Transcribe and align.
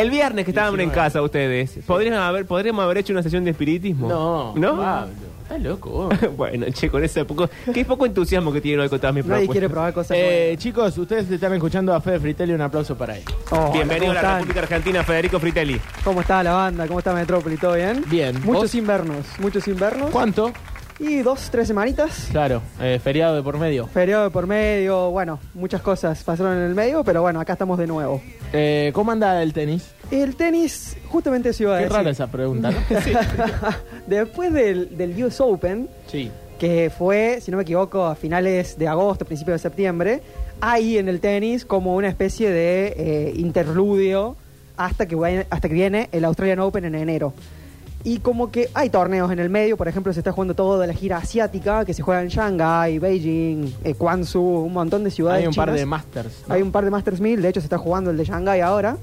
El 0.00 0.10
viernes 0.10 0.44
que 0.44 0.50
estaban 0.50 0.72
en 0.74 0.88
19. 0.88 0.94
casa 0.94 1.22
ustedes, 1.22 1.78
¿podrían 1.86 2.14
haber, 2.14 2.46
¿podríamos 2.46 2.82
haber 2.84 2.98
hecho 2.98 3.12
una 3.12 3.22
sesión 3.22 3.44
de 3.44 3.50
espiritismo? 3.50 4.08
No, 4.08 4.54
¿No? 4.56 4.76
Pablo, 4.76 5.12
estás 5.42 5.60
loco 5.60 5.90
vos. 5.90 6.14
bueno, 6.36 6.66
che, 6.72 6.88
con 6.88 7.04
ese 7.04 7.24
poco... 7.24 7.48
Qué 7.72 7.84
poco 7.84 8.06
entusiasmo 8.06 8.52
que 8.52 8.60
tienen 8.60 8.80
hoy 8.80 8.88
con 8.88 8.98
todas 8.98 9.14
mis 9.14 9.24
Nadie 9.26 9.46
propuestas. 9.46 9.52
quiere 9.52 9.68
probar 9.68 9.92
cosas 9.92 10.16
Eh, 10.18 10.54
chicos, 10.58 10.96
ustedes 10.96 11.30
están 11.30 11.52
escuchando 11.54 11.92
a 11.94 12.00
Fede 12.00 12.18
Fritelli, 12.20 12.52
un 12.54 12.60
aplauso 12.62 12.96
para 12.96 13.16
él. 13.16 13.24
nuevas. 13.50 13.50
Hola, 13.68 13.72
Bienvenido 13.72 13.96
a 13.96 13.98
¿cómo 14.06 14.12
la 14.14 14.20
están? 14.20 14.36
República 14.38 14.60
Argentina, 14.60 15.04
Federico 15.04 15.38
Fritelli. 15.40 15.80
¿Cómo 16.04 16.20
está 16.22 16.42
la 16.42 16.52
banda? 16.52 16.86
¿Cómo 16.86 16.98
está 17.00 17.12
Metrópoli? 17.12 17.56
¿Todo 17.56 17.74
bien? 17.74 18.04
Bien. 18.08 18.34
Muchos 18.44 18.62
¿Vos? 18.62 18.74
invernos, 18.74 19.26
muchos 19.38 19.68
invernos. 19.68 20.10
¿Cuánto? 20.10 20.52
Y 21.00 21.22
dos, 21.22 21.48
tres 21.50 21.66
semanitas. 21.66 22.28
Claro, 22.30 22.60
eh, 22.78 23.00
feriado 23.02 23.34
de 23.34 23.42
por 23.42 23.56
medio. 23.58 23.86
Feriado 23.86 24.24
de 24.24 24.30
por 24.30 24.46
medio, 24.46 25.10
bueno, 25.10 25.38
muchas 25.54 25.80
cosas 25.80 26.22
pasaron 26.22 26.58
en 26.58 26.64
el 26.64 26.74
medio, 26.74 27.02
pero 27.02 27.22
bueno, 27.22 27.40
acá 27.40 27.54
estamos 27.54 27.78
de 27.78 27.86
nuevo. 27.86 28.20
Eh, 28.52 28.90
¿Cómo 28.94 29.10
anda 29.10 29.42
el 29.42 29.52
tenis? 29.54 29.92
El 30.10 30.36
tenis, 30.36 30.96
justamente 31.08 31.52
se 31.54 31.62
iba 31.62 31.74
a 31.74 31.78
Qué 31.78 31.84
decir. 31.84 31.96
rara 31.96 32.10
esa 32.10 32.26
pregunta, 32.26 32.70
¿no? 32.70 32.76
Después 34.06 34.52
del, 34.52 34.96
del 34.98 35.24
US 35.24 35.40
Open, 35.40 35.88
Sí. 36.06 36.30
que 36.58 36.90
fue, 36.96 37.38
si 37.40 37.50
no 37.50 37.56
me 37.56 37.62
equivoco, 37.62 38.04
a 38.04 38.14
finales 38.14 38.76
de 38.78 38.86
agosto, 38.86 39.24
principios 39.24 39.54
de 39.54 39.58
septiembre, 39.70 40.20
hay 40.60 40.98
en 40.98 41.08
el 41.08 41.20
tenis 41.20 41.64
como 41.64 41.94
una 41.96 42.08
especie 42.08 42.50
de 42.50 42.94
eh, 42.96 43.32
interludio 43.36 44.36
hasta 44.76 45.06
que, 45.06 45.46
hasta 45.48 45.68
que 45.68 45.74
viene 45.74 46.10
el 46.12 46.24
Australian 46.26 46.58
Open 46.60 46.84
en 46.84 46.94
enero. 46.94 47.32
Y 48.02 48.18
como 48.20 48.50
que 48.50 48.70
hay 48.72 48.88
torneos 48.88 49.30
en 49.30 49.38
el 49.40 49.50
medio, 49.50 49.76
por 49.76 49.86
ejemplo, 49.86 50.10
se 50.14 50.20
está 50.20 50.32
jugando 50.32 50.54
todo 50.54 50.78
de 50.78 50.86
la 50.86 50.94
gira 50.94 51.18
asiática, 51.18 51.84
que 51.84 51.92
se 51.92 52.02
juega 52.02 52.22
en 52.22 52.28
Shanghai, 52.28 52.98
Beijing, 52.98 53.74
eh, 53.84 53.94
Guangzhou, 53.98 54.64
un 54.64 54.72
montón 54.72 55.04
de 55.04 55.10
ciudades 55.10 55.42
Hay 55.42 55.46
un 55.48 55.54
par 55.54 55.70
de 55.72 55.84
Masters. 55.84 56.44
¿no? 56.48 56.54
Hay 56.54 56.62
un 56.62 56.72
par 56.72 56.84
de 56.84 56.90
Masters 56.90 57.20
1000, 57.20 57.42
de 57.42 57.48
hecho 57.50 57.60
se 57.60 57.66
está 57.66 57.76
jugando 57.76 58.10
el 58.10 58.16
de 58.16 58.24
Shanghai 58.24 58.60
ahora. 58.62 58.96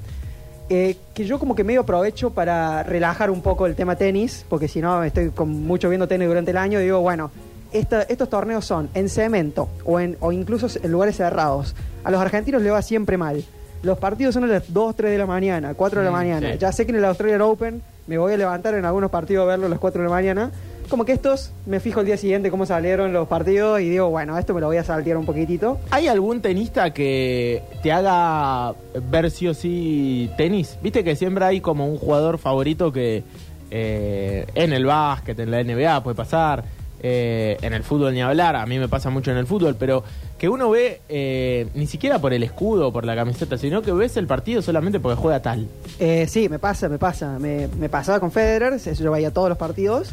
eh, 0.70 0.98
que 1.14 1.24
yo 1.26 1.40
como 1.40 1.55
que 1.55 1.64
medio 1.64 1.80
aprovecho 1.82 2.32
para 2.32 2.84
relajar 2.84 3.30
un 3.32 3.41
poco 3.41 3.68
el 3.68 3.76
tema 3.76 3.96
tenis, 3.96 4.44
porque 4.50 4.68
si 4.68 4.82
no 4.82 5.02
estoy 5.04 5.30
con 5.30 5.48
mucho 5.66 5.88
viendo 5.88 6.10
tenis 6.10 6.27
durante 6.27 6.52
el 6.52 6.58
año, 6.58 6.80
digo, 6.80 6.99
bueno, 6.99 7.32
esta- 7.71 8.02
estos 8.02 8.30
torneos 8.30 8.66
son 8.66 8.90
en 8.93 9.08
cemento 9.08 9.70
o, 9.86 9.98
en, 10.02 10.18
o 10.20 10.34
incluso 10.34 10.68
en 10.84 10.91
lugares 10.91 11.16
cerrados. 11.16 11.74
A 12.04 12.12
los 12.12 12.20
argentinos 12.20 12.62
le 12.62 12.70
va 12.71 12.82
siempre 12.82 13.16
mal. 13.18 13.46
Los 13.82 13.98
partidos 13.98 14.34
son 14.34 14.43
a 14.43 14.48
las 14.48 14.74
2, 14.74 14.93
3 14.98 15.12
de 15.12 15.18
la 15.18 15.26
mañana, 15.26 15.74
4 15.74 15.99
de 16.02 16.05
la 16.05 16.12
Mm, 16.12 16.14
mañana. 16.14 16.52
sí. 16.52 16.58
Ya 16.60 16.71
sé 16.74 16.86
que 16.86 16.91
en 16.91 16.98
el 16.98 17.05
Australian 17.05 17.41
Open 17.43 17.82
me 18.08 18.18
voy 18.18 18.34
a 18.34 18.38
levantar 18.38 18.74
en 18.74 18.86
algunos 18.86 19.12
partidos 19.12 19.44
a 19.44 19.46
verlo 19.46 19.68
a 19.68 19.70
las 19.70 19.80
4 19.80 20.02
de 20.02 20.08
la 20.08 20.13
mañana. 20.13 20.52
Como 20.90 21.04
que 21.04 21.12
estos 21.12 21.52
me 21.66 21.82
fijo 21.82 22.00
el 22.00 22.05
día 22.05 22.16
siguiente 22.16 22.49
cómo 22.49 22.66
salieron 22.66 23.12
los 23.12 23.27
partidos 23.27 23.82
y 23.82 23.90
digo, 23.90 24.10
bueno, 24.10 24.38
esto 24.38 24.54
me 24.54 24.62
lo 24.62 24.68
voy 24.68 24.77
a 24.77 24.86
saltear 24.86 25.18
un 25.18 25.26
poquitito. 25.26 25.80
¿Hay 25.91 26.08
algún 26.08 26.41
tenista 26.41 26.94
que 26.94 27.62
te 27.84 27.91
haga 27.91 28.74
ver 29.12 29.30
sí 29.30 29.49
o 29.49 29.54
sí 29.54 30.32
tenis? 30.38 30.77
Viste 30.82 31.04
que 31.04 31.18
siempre 31.18 31.44
hay 31.44 31.60
como 31.60 31.86
un 31.88 31.98
jugador 31.98 32.38
favorito 32.38 32.94
que 32.94 33.24
eh, 33.70 34.48
en 34.55 34.71
el 34.71 34.86
básquet, 34.86 35.38
en 35.40 35.52
la 35.52 35.62
NBA 35.62 36.04
puede 36.04 36.16
pasar, 36.16 36.64
eh, 37.04 37.58
en 37.62 37.74
el 37.74 37.84
fútbol 37.84 38.14
ni 38.14 38.21
hablar, 38.21 38.55
a 38.55 38.66
mí 38.66 38.80
me 38.80 38.88
pasa 38.88 39.10
mucho 39.10 39.32
en 39.32 39.38
el 39.38 39.46
fútbol, 39.46 39.76
pero 39.77 40.04
que 40.38 40.49
uno 40.49 40.70
ve 40.70 41.02
eh, 41.10 41.68
ni 41.74 41.88
siquiera 41.88 42.20
por 42.20 42.32
el 42.34 42.43
escudo 42.43 42.90
o 42.90 42.93
por 42.93 43.05
la 43.05 43.16
camiseta, 43.16 43.57
sino 43.57 43.82
que 43.82 43.91
ves 43.91 44.18
el 44.18 44.27
partido 44.27 44.62
solamente 44.62 44.99
porque 44.99 45.20
juega 45.20 45.41
tal. 45.41 45.68
Eh, 45.99 46.26
sí, 46.30 46.48
me 46.49 46.60
pasa, 46.60 46.88
me 46.90 46.99
pasa. 46.99 47.40
Me, 47.40 47.68
me 47.80 47.90
pasaba 47.90 48.20
con 48.20 48.32
Federer, 48.32 48.74
eso 48.74 48.91
yo 48.91 49.12
veía 49.12 49.32
todos 49.32 49.49
los 49.49 49.58
partidos. 49.58 50.12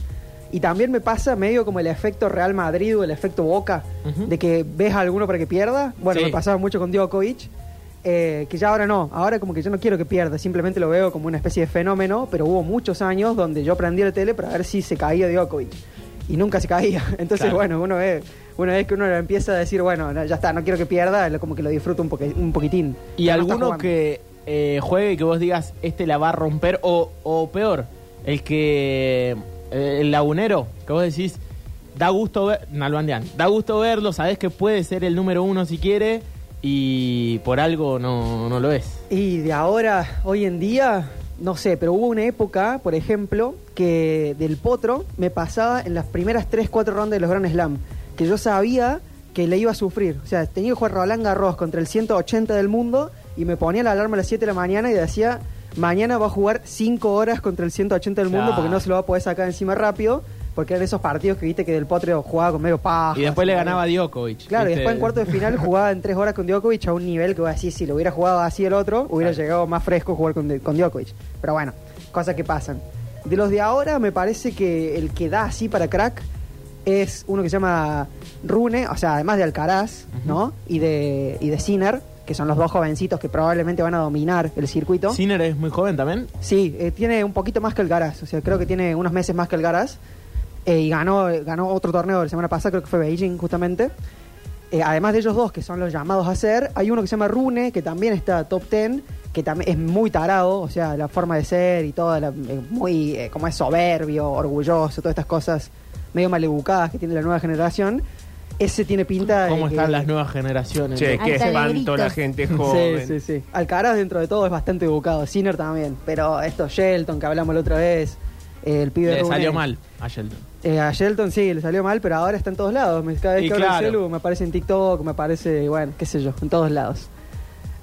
Y 0.52 0.61
también 0.61 0.91
me 0.92 1.00
pasa 1.00 1.34
medio 1.34 1.64
como 1.64 1.80
el 1.80 1.86
efecto 1.89 2.28
Real 2.28 2.55
Madrid 2.55 2.97
o 2.97 3.02
el 3.02 3.11
efecto 3.11 3.42
Boca, 3.42 3.83
de 4.28 4.39
que 4.39 4.64
ves 4.67 4.95
a 4.95 5.00
alguno 5.00 5.27
para 5.27 5.36
que 5.39 5.47
pierda. 5.48 5.92
Bueno, 5.98 6.20
Sí. 6.20 6.27
me 6.27 6.33
pasaba 6.33 6.56
mucho 6.58 6.78
con 6.78 6.92
Djokovic, 6.92 7.48
eh, 8.05 8.47
que 8.48 8.56
ya 8.56 8.69
ahora 8.69 8.86
no. 8.86 9.11
Ahora 9.12 9.41
como 9.41 9.52
que 9.52 9.62
yo 9.62 9.70
no 9.70 9.80
quiero 9.80 9.98
que 9.98 10.05
pierda, 10.05 10.39
simplemente 10.39 10.78
lo 10.78 10.89
veo 10.89 11.11
como 11.11 11.27
una 11.27 11.39
especie 11.39 11.62
de 11.62 11.67
fenómeno, 11.67 12.28
pero 12.30 12.47
hubo 12.47 12.62
muchos 12.62 13.02
años 13.02 13.34
donde 13.34 13.64
yo 13.64 13.77
prendí 13.77 14.02
la 14.05 14.12
tele 14.12 14.33
para 14.33 14.48
ver 14.50 14.64
si 14.64 14.80
se 14.80 14.97
caía 14.97 15.28
Djokovic. 15.28 15.72
Y 16.28 16.36
nunca 16.36 16.61
se 16.61 16.69
caía. 16.69 17.02
Entonces, 17.19 17.41
Claro. 17.41 17.56
bueno, 17.56 17.83
uno 17.83 17.97
ve, 17.97 18.22
una 18.56 18.72
vez 18.74 18.86
que 18.86 18.95
uno 18.95 19.06
empieza 19.06 19.52
a 19.52 19.56
decir, 19.56 19.83
bueno, 19.83 20.12
no, 20.12 20.24
ya 20.24 20.34
está, 20.36 20.52
no 20.52 20.62
quiero 20.62 20.79
que 20.79 20.86
pierda, 20.86 21.29
lo- 21.29 21.40
como 21.40 21.55
que 21.55 21.62
lo 21.62 21.70
disfruto 21.70 22.02
un, 22.02 22.11
poqui- 22.11 22.34
un 22.36 22.52
poquitín. 22.52 22.96
Y 23.17 23.24
Ya 23.24 23.36
no 23.36 23.42
está 23.42 23.52
alguno 23.55 23.67
jugando. 23.67 23.83
que 23.83 24.20
eh, 24.46 24.79
juegue 24.83 25.12
y 25.12 25.17
que 25.17 25.24
vos 25.24 25.39
digas, 25.40 25.73
este 25.83 26.06
la 26.06 26.18
va 26.18 26.29
a 26.30 26.33
romper, 26.33 26.79
o, 26.83 27.11
o 27.23 27.48
peor, 27.51 27.86
el 28.27 28.42
que, 28.42 29.36
eh, 29.70 29.98
el 30.01 30.11
lagunero, 30.11 30.67
que 30.86 30.92
vos 30.92 31.02
decís, 31.02 31.36
da 31.98 32.08
gusto 32.11 32.46
ver, 32.46 32.67
Nalbandián, 32.73 33.24
da 33.36 33.46
gusto 33.46 33.79
verlo, 33.80 34.12
sabés 34.12 34.39
que 34.39 34.51
puede 34.51 34.84
ser 34.84 35.05
el 35.05 35.14
número 35.14 35.42
uno 35.42 35.64
si 35.67 35.79
quiere, 35.79 36.23
y 36.62 37.39
por 37.40 37.61
algo 37.61 37.98
no, 37.98 38.48
no 38.48 38.61
lo 38.61 38.73
es. 38.73 38.86
Y 39.11 39.39
de 39.39 39.52
ahora, 39.52 40.20
hoy 40.24 40.45
en 40.46 40.58
día, 40.61 41.08
no 41.40 41.56
sé, 41.56 41.77
pero 41.77 41.92
hubo 41.92 42.06
una 42.06 42.24
época, 42.24 42.80
por 42.83 42.95
ejemplo, 42.95 43.55
que 43.74 44.34
del 44.39 44.56
potro 44.56 45.05
me 45.18 45.30
pasaba 45.30 45.83
en 45.83 45.95
las 45.95 46.06
primeras 46.06 46.48
3, 46.48 46.70
4 46.70 46.95
rondas 46.95 47.17
de 47.17 47.20
los 47.20 47.30
Grand 47.30 47.46
Slam, 47.50 47.79
que 48.17 48.27
yo 48.27 48.39
sabía 48.39 49.01
que 49.33 49.47
le 49.48 49.57
iba 49.58 49.70
a 49.73 49.75
sufrir. 49.75 50.19
O 50.23 50.27
sea, 50.27 50.47
tenía 50.47 50.70
que 50.70 50.75
jugar 50.77 50.92
Roland 50.92 51.25
Garros 51.25 51.57
contra 51.57 51.80
el 51.80 51.86
180 51.86 52.55
del 52.55 52.69
mundo 52.69 53.11
y 53.36 53.45
me 53.45 53.57
ponía 53.57 53.83
la 53.83 53.92
alarma 53.92 54.14
a 54.17 54.19
las 54.19 54.27
7 54.29 54.41
de 54.41 54.47
la 54.47 54.55
mañana 54.55 54.91
y 54.91 54.95
decía, 54.95 55.41
mañana 55.77 56.19
va 56.19 56.27
a 56.27 56.30
jugar 56.30 56.61
5 56.64 57.13
horas 57.13 57.41
contra 57.41 57.64
el 57.64 57.73
180 57.73 58.20
del 58.20 58.30
mundo 58.30 58.47
Claro. 58.47 58.57
porque 58.57 58.70
no 58.70 58.79
se 58.80 58.89
lo 58.89 58.95
va 58.95 59.01
a 59.01 59.07
poder 59.07 59.23
sacar 59.23 59.47
encima 59.48 59.74
rápido, 59.74 60.23
porque 60.55 60.74
eran 60.74 60.85
esos 60.85 61.01
partidos 61.01 61.36
que 61.39 61.47
viste 61.47 61.64
que 61.64 61.73
del 61.73 61.85
potro 61.86 62.23
jugaba 62.23 62.53
con 62.53 62.63
medio 62.63 62.79
paja. 62.79 63.19
Y 63.19 63.23
después 63.23 63.45
le 63.45 63.55
ganaba 63.55 63.83
a 63.83 63.86
Djokovic. 63.89 64.47
Claro, 64.47 64.70
y 64.70 64.74
después 64.77 64.95
en 64.95 65.01
cuarto 65.01 65.19
de 65.19 65.27
final 65.27 65.57
jugaba 65.58 65.91
en 65.91 66.01
tres 66.01 66.17
horas 66.17 66.33
con 66.33 66.47
Djokovic 66.47 66.86
a 66.86 66.92
un 66.92 67.05
nivel 67.05 67.35
que 67.35 67.41
voy 67.41 67.51
a 67.51 67.55
decir, 67.55 67.73
si 67.73 67.86
lo 67.86 67.97
hubiera 67.97 68.13
jugado 68.13 68.39
así 68.39 68.64
el 68.64 68.73
otro, 68.73 69.08
hubiera 69.11 69.33
Claro. 69.33 69.42
llegado 69.42 69.67
más 69.67 69.83
fresco 69.83 70.14
jugar 70.14 70.33
con, 70.35 70.57
con 70.61 70.77
Djokovic. 70.77 71.08
Pero 71.41 71.55
bueno, 71.55 71.73
cosas 72.13 72.36
que 72.36 72.45
pasan. 72.45 72.80
De 73.24 73.36
los 73.36 73.51
de 73.51 73.61
ahora, 73.61 73.98
me 73.98 74.13
parece 74.13 74.53
que 74.53 74.97
el 74.97 75.11
que 75.11 75.29
da 75.29 75.42
así 75.47 75.69
para 75.69 75.89
crack 75.89 76.23
es 76.84 77.24
uno 77.28 77.42
que 77.42 77.48
se 77.50 77.55
llama 77.56 78.06
Rune, 78.45 78.86
o 78.89 78.96
sea, 78.96 79.14
además 79.14 79.36
de 79.39 79.42
Alcaraz. 79.45 80.06
¿no? 80.24 80.52
Y 80.68 80.78
de, 80.78 81.36
y 81.40 81.48
de 81.50 81.58
Sinner, 81.58 82.00
que 82.27 82.34
son 82.34 82.48
los 82.48 82.56
dos 82.56 82.70
jovencitos 82.70 83.20
que 83.20 83.28
probablemente 83.28 83.83
van 83.83 83.95
a 83.95 83.98
dominar 83.98 84.50
el 84.56 84.67
circuito. 84.68 85.12
Sinner 85.12 85.40
es 85.42 85.56
muy 85.56 85.70
joven 85.70 85.96
también. 85.96 86.27
Sí, 86.40 86.74
eh, 86.78 86.90
tiene 86.90 87.23
un 87.24 87.33
poquito 87.33 87.61
más 87.61 87.74
que 87.74 87.83
Alcaraz, 87.83 88.23
o 88.23 88.27
sea, 88.27 88.40
creo 88.40 88.58
que 88.58 88.67
tiene 88.67 88.94
unos 88.94 89.12
meses 89.12 89.34
más 89.34 89.48
que 89.48 89.56
Alcaraz. 89.56 89.98
Eh, 90.67 90.80
y 90.80 90.89
ganó, 90.89 91.27
ganó 91.44 91.68
otro 91.68 91.92
torneo 91.92 92.23
la 92.23 92.28
semana 92.30 92.48
pasada, 92.48 92.70
creo 92.70 92.83
que 92.83 92.89
fue 92.89 92.98
Beijing 93.00 93.36
justamente. 93.36 93.90
Eh, 94.70 94.83
además 94.83 95.12
de 95.12 95.18
ellos 95.18 95.36
dos, 95.36 95.52
que 95.52 95.61
son 95.62 95.78
los 95.78 95.92
llamados 95.92 96.27
a 96.27 96.34
ser, 96.34 96.70
hay 96.74 96.90
uno 96.90 97.02
que 97.02 97.06
se 97.06 97.12
llama 97.12 97.28
Rune, 97.28 97.70
que 97.70 97.83
también 97.83 98.14
está 98.14 98.44
top 98.44 98.62
10, 98.70 99.02
que 99.33 99.42
también 99.42 99.70
es 99.70 99.77
muy 99.78 100.11
tarado, 100.11 100.61
o 100.62 100.68
sea, 100.70 100.96
la 100.96 101.06
forma 101.08 101.36
de 101.36 101.44
ser 101.44 101.84
y 101.84 101.92
todo, 101.92 102.18
la- 102.18 102.28
eh, 102.28 102.61
muy, 102.70 103.14
eh, 103.14 103.28
como 103.30 103.46
es 103.46 103.55
soberbio, 103.55 104.30
orgulloso, 104.30 105.02
todas 105.02 105.12
estas 105.12 105.27
cosas 105.27 105.70
medio 106.14 106.30
maleducadas 106.30 106.91
que 106.91 106.98
tiene 106.98 107.14
la 107.14 107.20
nueva 107.23 107.39
generación. 107.41 108.02
Ese 108.58 108.85
tiene 108.85 109.05
pinta 109.05 109.45
de 109.47 109.51
¿Cómo 109.51 109.69
que- 109.69 109.75
están 109.75 109.91
las 109.91 110.07
nuevas 110.07 110.30
generaciones? 110.30 110.98
Che, 110.98 111.17
¿no? 111.19 111.25
qué 111.25 111.35
espanto 111.35 111.97
la 111.97 112.08
gente 112.08 112.47
joven. 112.47 113.01
Sí, 113.07 113.19
sí, 113.19 113.41
sí. 113.41 113.42
Alcaraz 113.52 113.97
dentro 113.97 114.20
de 114.20 114.29
todo 114.29 114.45
es 114.47 114.51
bastante 114.53 114.85
educado. 114.85 115.27
Sinner 115.27 115.57
también. 115.57 115.97
Pero 116.07 116.41
esto, 116.41 116.69
Shelton, 116.69 117.19
que 117.19 117.27
hablamos 117.27 117.53
la 117.55 117.61
otra 117.63 117.79
vez, 117.79 118.17
eh, 118.64 118.80
el 118.83 118.92
pibe 118.92 119.11
Le 119.13 119.20
Rune, 119.23 119.35
salió 119.35 119.53
mal 119.53 119.77
a 120.01 120.07
Sheldon. 120.07 120.39
eh, 120.63 120.79
a 120.79 120.92
Shelton 120.92 121.33
sí, 121.33 121.53
le 121.53 121.61
salió 121.61 121.83
mal, 121.83 122.01
pero 122.01 122.14
ahora 122.14 122.36
está 122.36 122.51
en 122.51 122.57
todos 122.57 122.73
lados. 122.73 123.05
Me- 123.05 123.17
Cada 123.17 123.35
vez 123.35 123.45
Y 123.45 123.48
que 123.48 123.55
abro 123.55 123.67
claro. 123.67 123.86
el 123.86 123.92
celu 123.92 124.08
me 124.08 124.17
aparece 124.19 124.45
en 124.45 124.53
TikTok, 124.53 125.03
me 125.03 125.11
aparece, 125.11 125.69
bueno, 125.69 125.92
qué 125.98 126.07
sé 126.07 126.23
yo, 126.23 126.33
en 126.41 126.48
todos 126.48 126.70
lados. 126.70 127.08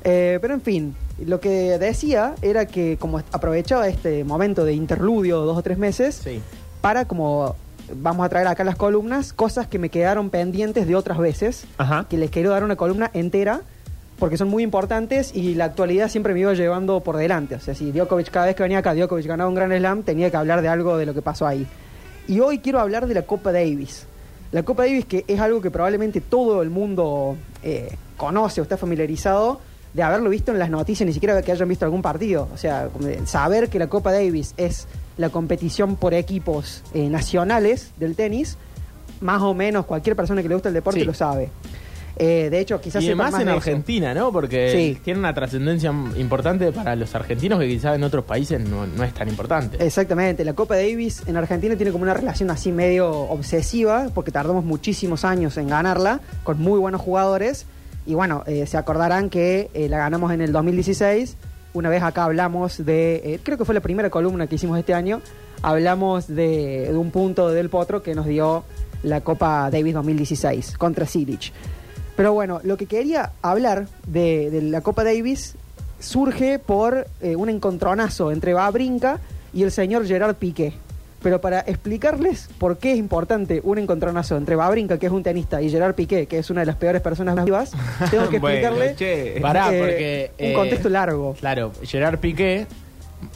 Eh, 0.05 0.39
pero 0.41 0.53
en 0.53 0.61
fin, 0.61 0.95
lo 1.25 1.39
que 1.41 1.77
decía 1.79 2.33
era 2.41 2.65
que 2.65 2.95
como 2.97 3.19
aprovechaba 3.33 3.87
este 3.89 4.23
momento 4.23 4.63
de 4.65 4.73
interludio, 4.73 5.41
dos 5.41 5.57
o 5.57 5.61
tres 5.61 5.77
meses, 5.77 6.15
Sí. 6.23 6.41
para 6.79 7.05
como 7.05 7.55
vamos 7.95 8.25
a 8.25 8.29
traer 8.29 8.47
acá 8.47 8.63
las 8.63 8.75
columnas, 8.75 9.33
cosas 9.33 9.67
que 9.67 9.79
me 9.79 9.89
quedaron 9.89 10.29
pendientes 10.29 10.87
de 10.87 10.95
otras 10.95 11.17
veces, 11.17 11.65
Ajá. 11.77 12.05
que 12.09 12.17
les 12.17 12.29
quiero 12.29 12.51
dar 12.51 12.63
una 12.63 12.75
columna 12.75 13.09
entera, 13.13 13.61
porque 14.19 14.37
son 14.37 14.49
muy 14.49 14.61
importantes 14.63 15.35
y 15.35 15.55
la 15.55 15.65
actualidad 15.65 16.07
siempre 16.07 16.33
me 16.33 16.41
iba 16.41 16.53
llevando 16.53 16.99
por 16.99 17.17
delante. 17.17 17.55
O 17.55 17.59
sea, 17.59 17.73
si 17.73 17.91
Djokovic 17.91 18.29
cada 18.29 18.45
vez 18.45 18.55
que 18.55 18.63
venía 18.63 18.77
acá, 18.77 18.93
Djokovic 18.93 19.25
ganaba 19.25 19.49
un 19.49 19.55
Grand 19.55 19.75
Slam, 19.75 20.03
tenía 20.03 20.29
que 20.29 20.37
hablar 20.37 20.61
de 20.61 20.67
algo 20.67 20.97
de 20.97 21.05
lo 21.07 21.13
que 21.13 21.21
pasó 21.21 21.47
ahí. 21.47 21.65
Y 22.27 22.39
hoy 22.39 22.59
quiero 22.59 22.79
hablar 22.79 23.07
de 23.07 23.15
la 23.15 23.23
Copa 23.23 23.51
Davis. 23.51 24.05
La 24.51 24.63
Copa 24.63 24.83
Davis 24.83 25.05
que 25.05 25.25
es 25.27 25.39
algo 25.39 25.61
que 25.61 25.71
probablemente 25.71 26.21
todo 26.21 26.61
el 26.61 26.69
mundo 26.69 27.35
eh, 27.63 27.95
conoce 28.17 28.61
o 28.61 28.63
está 28.63 28.77
familiarizado 28.77 29.59
de 29.93 30.03
haberlo 30.03 30.29
visto 30.29 30.51
en 30.51 30.59
las 30.59 30.69
noticias, 30.69 31.07
ni 31.07 31.13
siquiera 31.13 31.41
que 31.41 31.51
hayan 31.51 31.67
visto 31.67 31.85
algún 31.85 32.01
partido. 32.01 32.47
O 32.53 32.57
sea, 32.57 32.89
saber 33.25 33.69
que 33.69 33.79
la 33.79 33.87
Copa 33.87 34.11
Davis 34.11 34.53
es 34.55 34.87
la 35.21 35.29
competición 35.29 35.95
por 35.95 36.13
equipos 36.13 36.83
eh, 36.93 37.07
nacionales 37.09 37.91
del 37.97 38.15
tenis, 38.15 38.57
más 39.21 39.41
o 39.41 39.53
menos 39.53 39.85
cualquier 39.85 40.15
persona 40.15 40.41
que 40.41 40.49
le 40.49 40.55
gusta 40.55 40.67
el 40.69 40.73
deporte 40.75 40.99
Sí. 40.99 41.05
lo 41.05 41.13
sabe. 41.13 41.49
Eh, 42.17 42.49
de 42.51 42.59
hecho, 42.59 42.79
quizás 42.81 43.03
y 43.03 43.15
más 43.15 43.33
en 43.35 43.47
eso. 43.47 43.51
Argentina, 43.57 44.13
¿no? 44.13 44.31
Porque 44.31 44.71
Sí. 44.71 44.99
tiene 45.03 45.19
una 45.19 45.33
trascendencia 45.33 45.91
importante 46.17 46.71
para 46.71 46.95
los 46.95 47.15
argentinos 47.15 47.57
que 47.59 47.67
quizás 47.67 47.95
en 47.95 48.03
otros 48.03 48.25
países 48.25 48.59
no, 48.59 48.85
no 48.85 49.03
es 49.03 49.13
tan 49.13 49.29
importante. 49.29 49.83
Exactamente, 49.83 50.43
la 50.43 50.53
Copa 50.53 50.75
Davis 50.75 51.23
en 51.25 51.37
Argentina 51.37 51.75
tiene 51.77 51.91
como 51.91 52.03
una 52.03 52.13
relación 52.13 52.51
así 52.51 52.71
medio 52.71 53.09
obsesiva, 53.11 54.09
porque 54.13 54.29
tardamos 54.31 54.65
muchísimos 54.65 55.23
años 55.25 55.57
en 55.57 55.69
ganarla, 55.69 56.19
con 56.43 56.59
muy 56.59 56.79
buenos 56.79 57.01
jugadores. 57.01 57.65
Y 58.05 58.13
bueno, 58.13 58.43
eh, 58.45 58.65
se 58.67 58.77
acordarán 58.77 59.29
que 59.29 59.69
eh, 59.73 59.87
la 59.87 59.97
ganamos 59.97 60.31
en 60.33 60.41
el 60.41 60.51
2016, 60.51 61.37
una 61.73 61.89
vez 61.89 62.03
acá 62.03 62.25
hablamos 62.25 62.83
de, 62.85 63.15
eh, 63.23 63.39
creo 63.41 63.57
que 63.57 63.65
fue 63.65 63.75
la 63.75 63.81
primera 63.81 64.09
columna 64.09 64.47
que 64.47 64.55
hicimos 64.55 64.77
este 64.77 64.93
año, 64.93 65.21
hablamos 65.61 66.27
de, 66.27 66.91
un 66.93 67.11
punto 67.11 67.49
del 67.49 67.69
Potro 67.69 68.03
que 68.03 68.15
nos 68.15 68.25
dio 68.25 68.63
la 69.03 69.21
Copa 69.21 69.69
Davis 69.71 69.93
2016 69.93 70.77
contra 70.77 71.05
Silic. 71.05 71.51
Pero 72.15 72.33
bueno, 72.33 72.59
lo 72.63 72.77
que 72.77 72.85
quería 72.85 73.31
hablar 73.41 73.87
de, 74.05 74.61
la 74.63 74.81
Copa 74.81 75.03
Davis 75.03 75.55
surge 75.99 76.59
por 76.59 77.07
eh, 77.21 77.35
un 77.35 77.49
encontronazo 77.49 78.31
entre 78.31 78.53
Babrinka 78.53 79.19
y 79.53 79.63
el 79.63 79.71
señor 79.71 80.05
Gerard 80.05 80.35
Piqué. 80.35 80.73
Pero 81.21 81.39
para 81.39 81.59
explicarles 81.59 82.49
por 82.57 82.77
qué 82.77 82.93
es 82.93 82.97
importante 82.97 83.61
un 83.63 83.77
encontronazo 83.77 84.37
entre 84.37 84.55
Babrinka, 84.55 84.97
que 84.97 85.05
es 85.05 85.11
un 85.11 85.23
tenista, 85.23 85.61
y 85.61 85.69
Gerard 85.69 85.95
Piqué, 85.95 86.25
que 86.25 86.39
es 86.39 86.49
una 86.49 86.61
de 86.61 86.65
las 86.65 86.75
peores 86.75 87.01
personas 87.01 87.43
vivas, 87.43 87.71
tengo 88.09 88.27
que 88.29 88.39
Bueno, 88.41 88.67
explicarle. 88.67 89.41
Pará, 89.41 89.73
eh, 89.73 89.79
porque. 89.79 90.31
un 90.45 90.51
eh, 90.51 90.53
contexto 90.53 90.89
largo. 90.89 91.35
Claro, 91.39 91.71
Gerard 91.83 92.19
Piqué, 92.19 92.65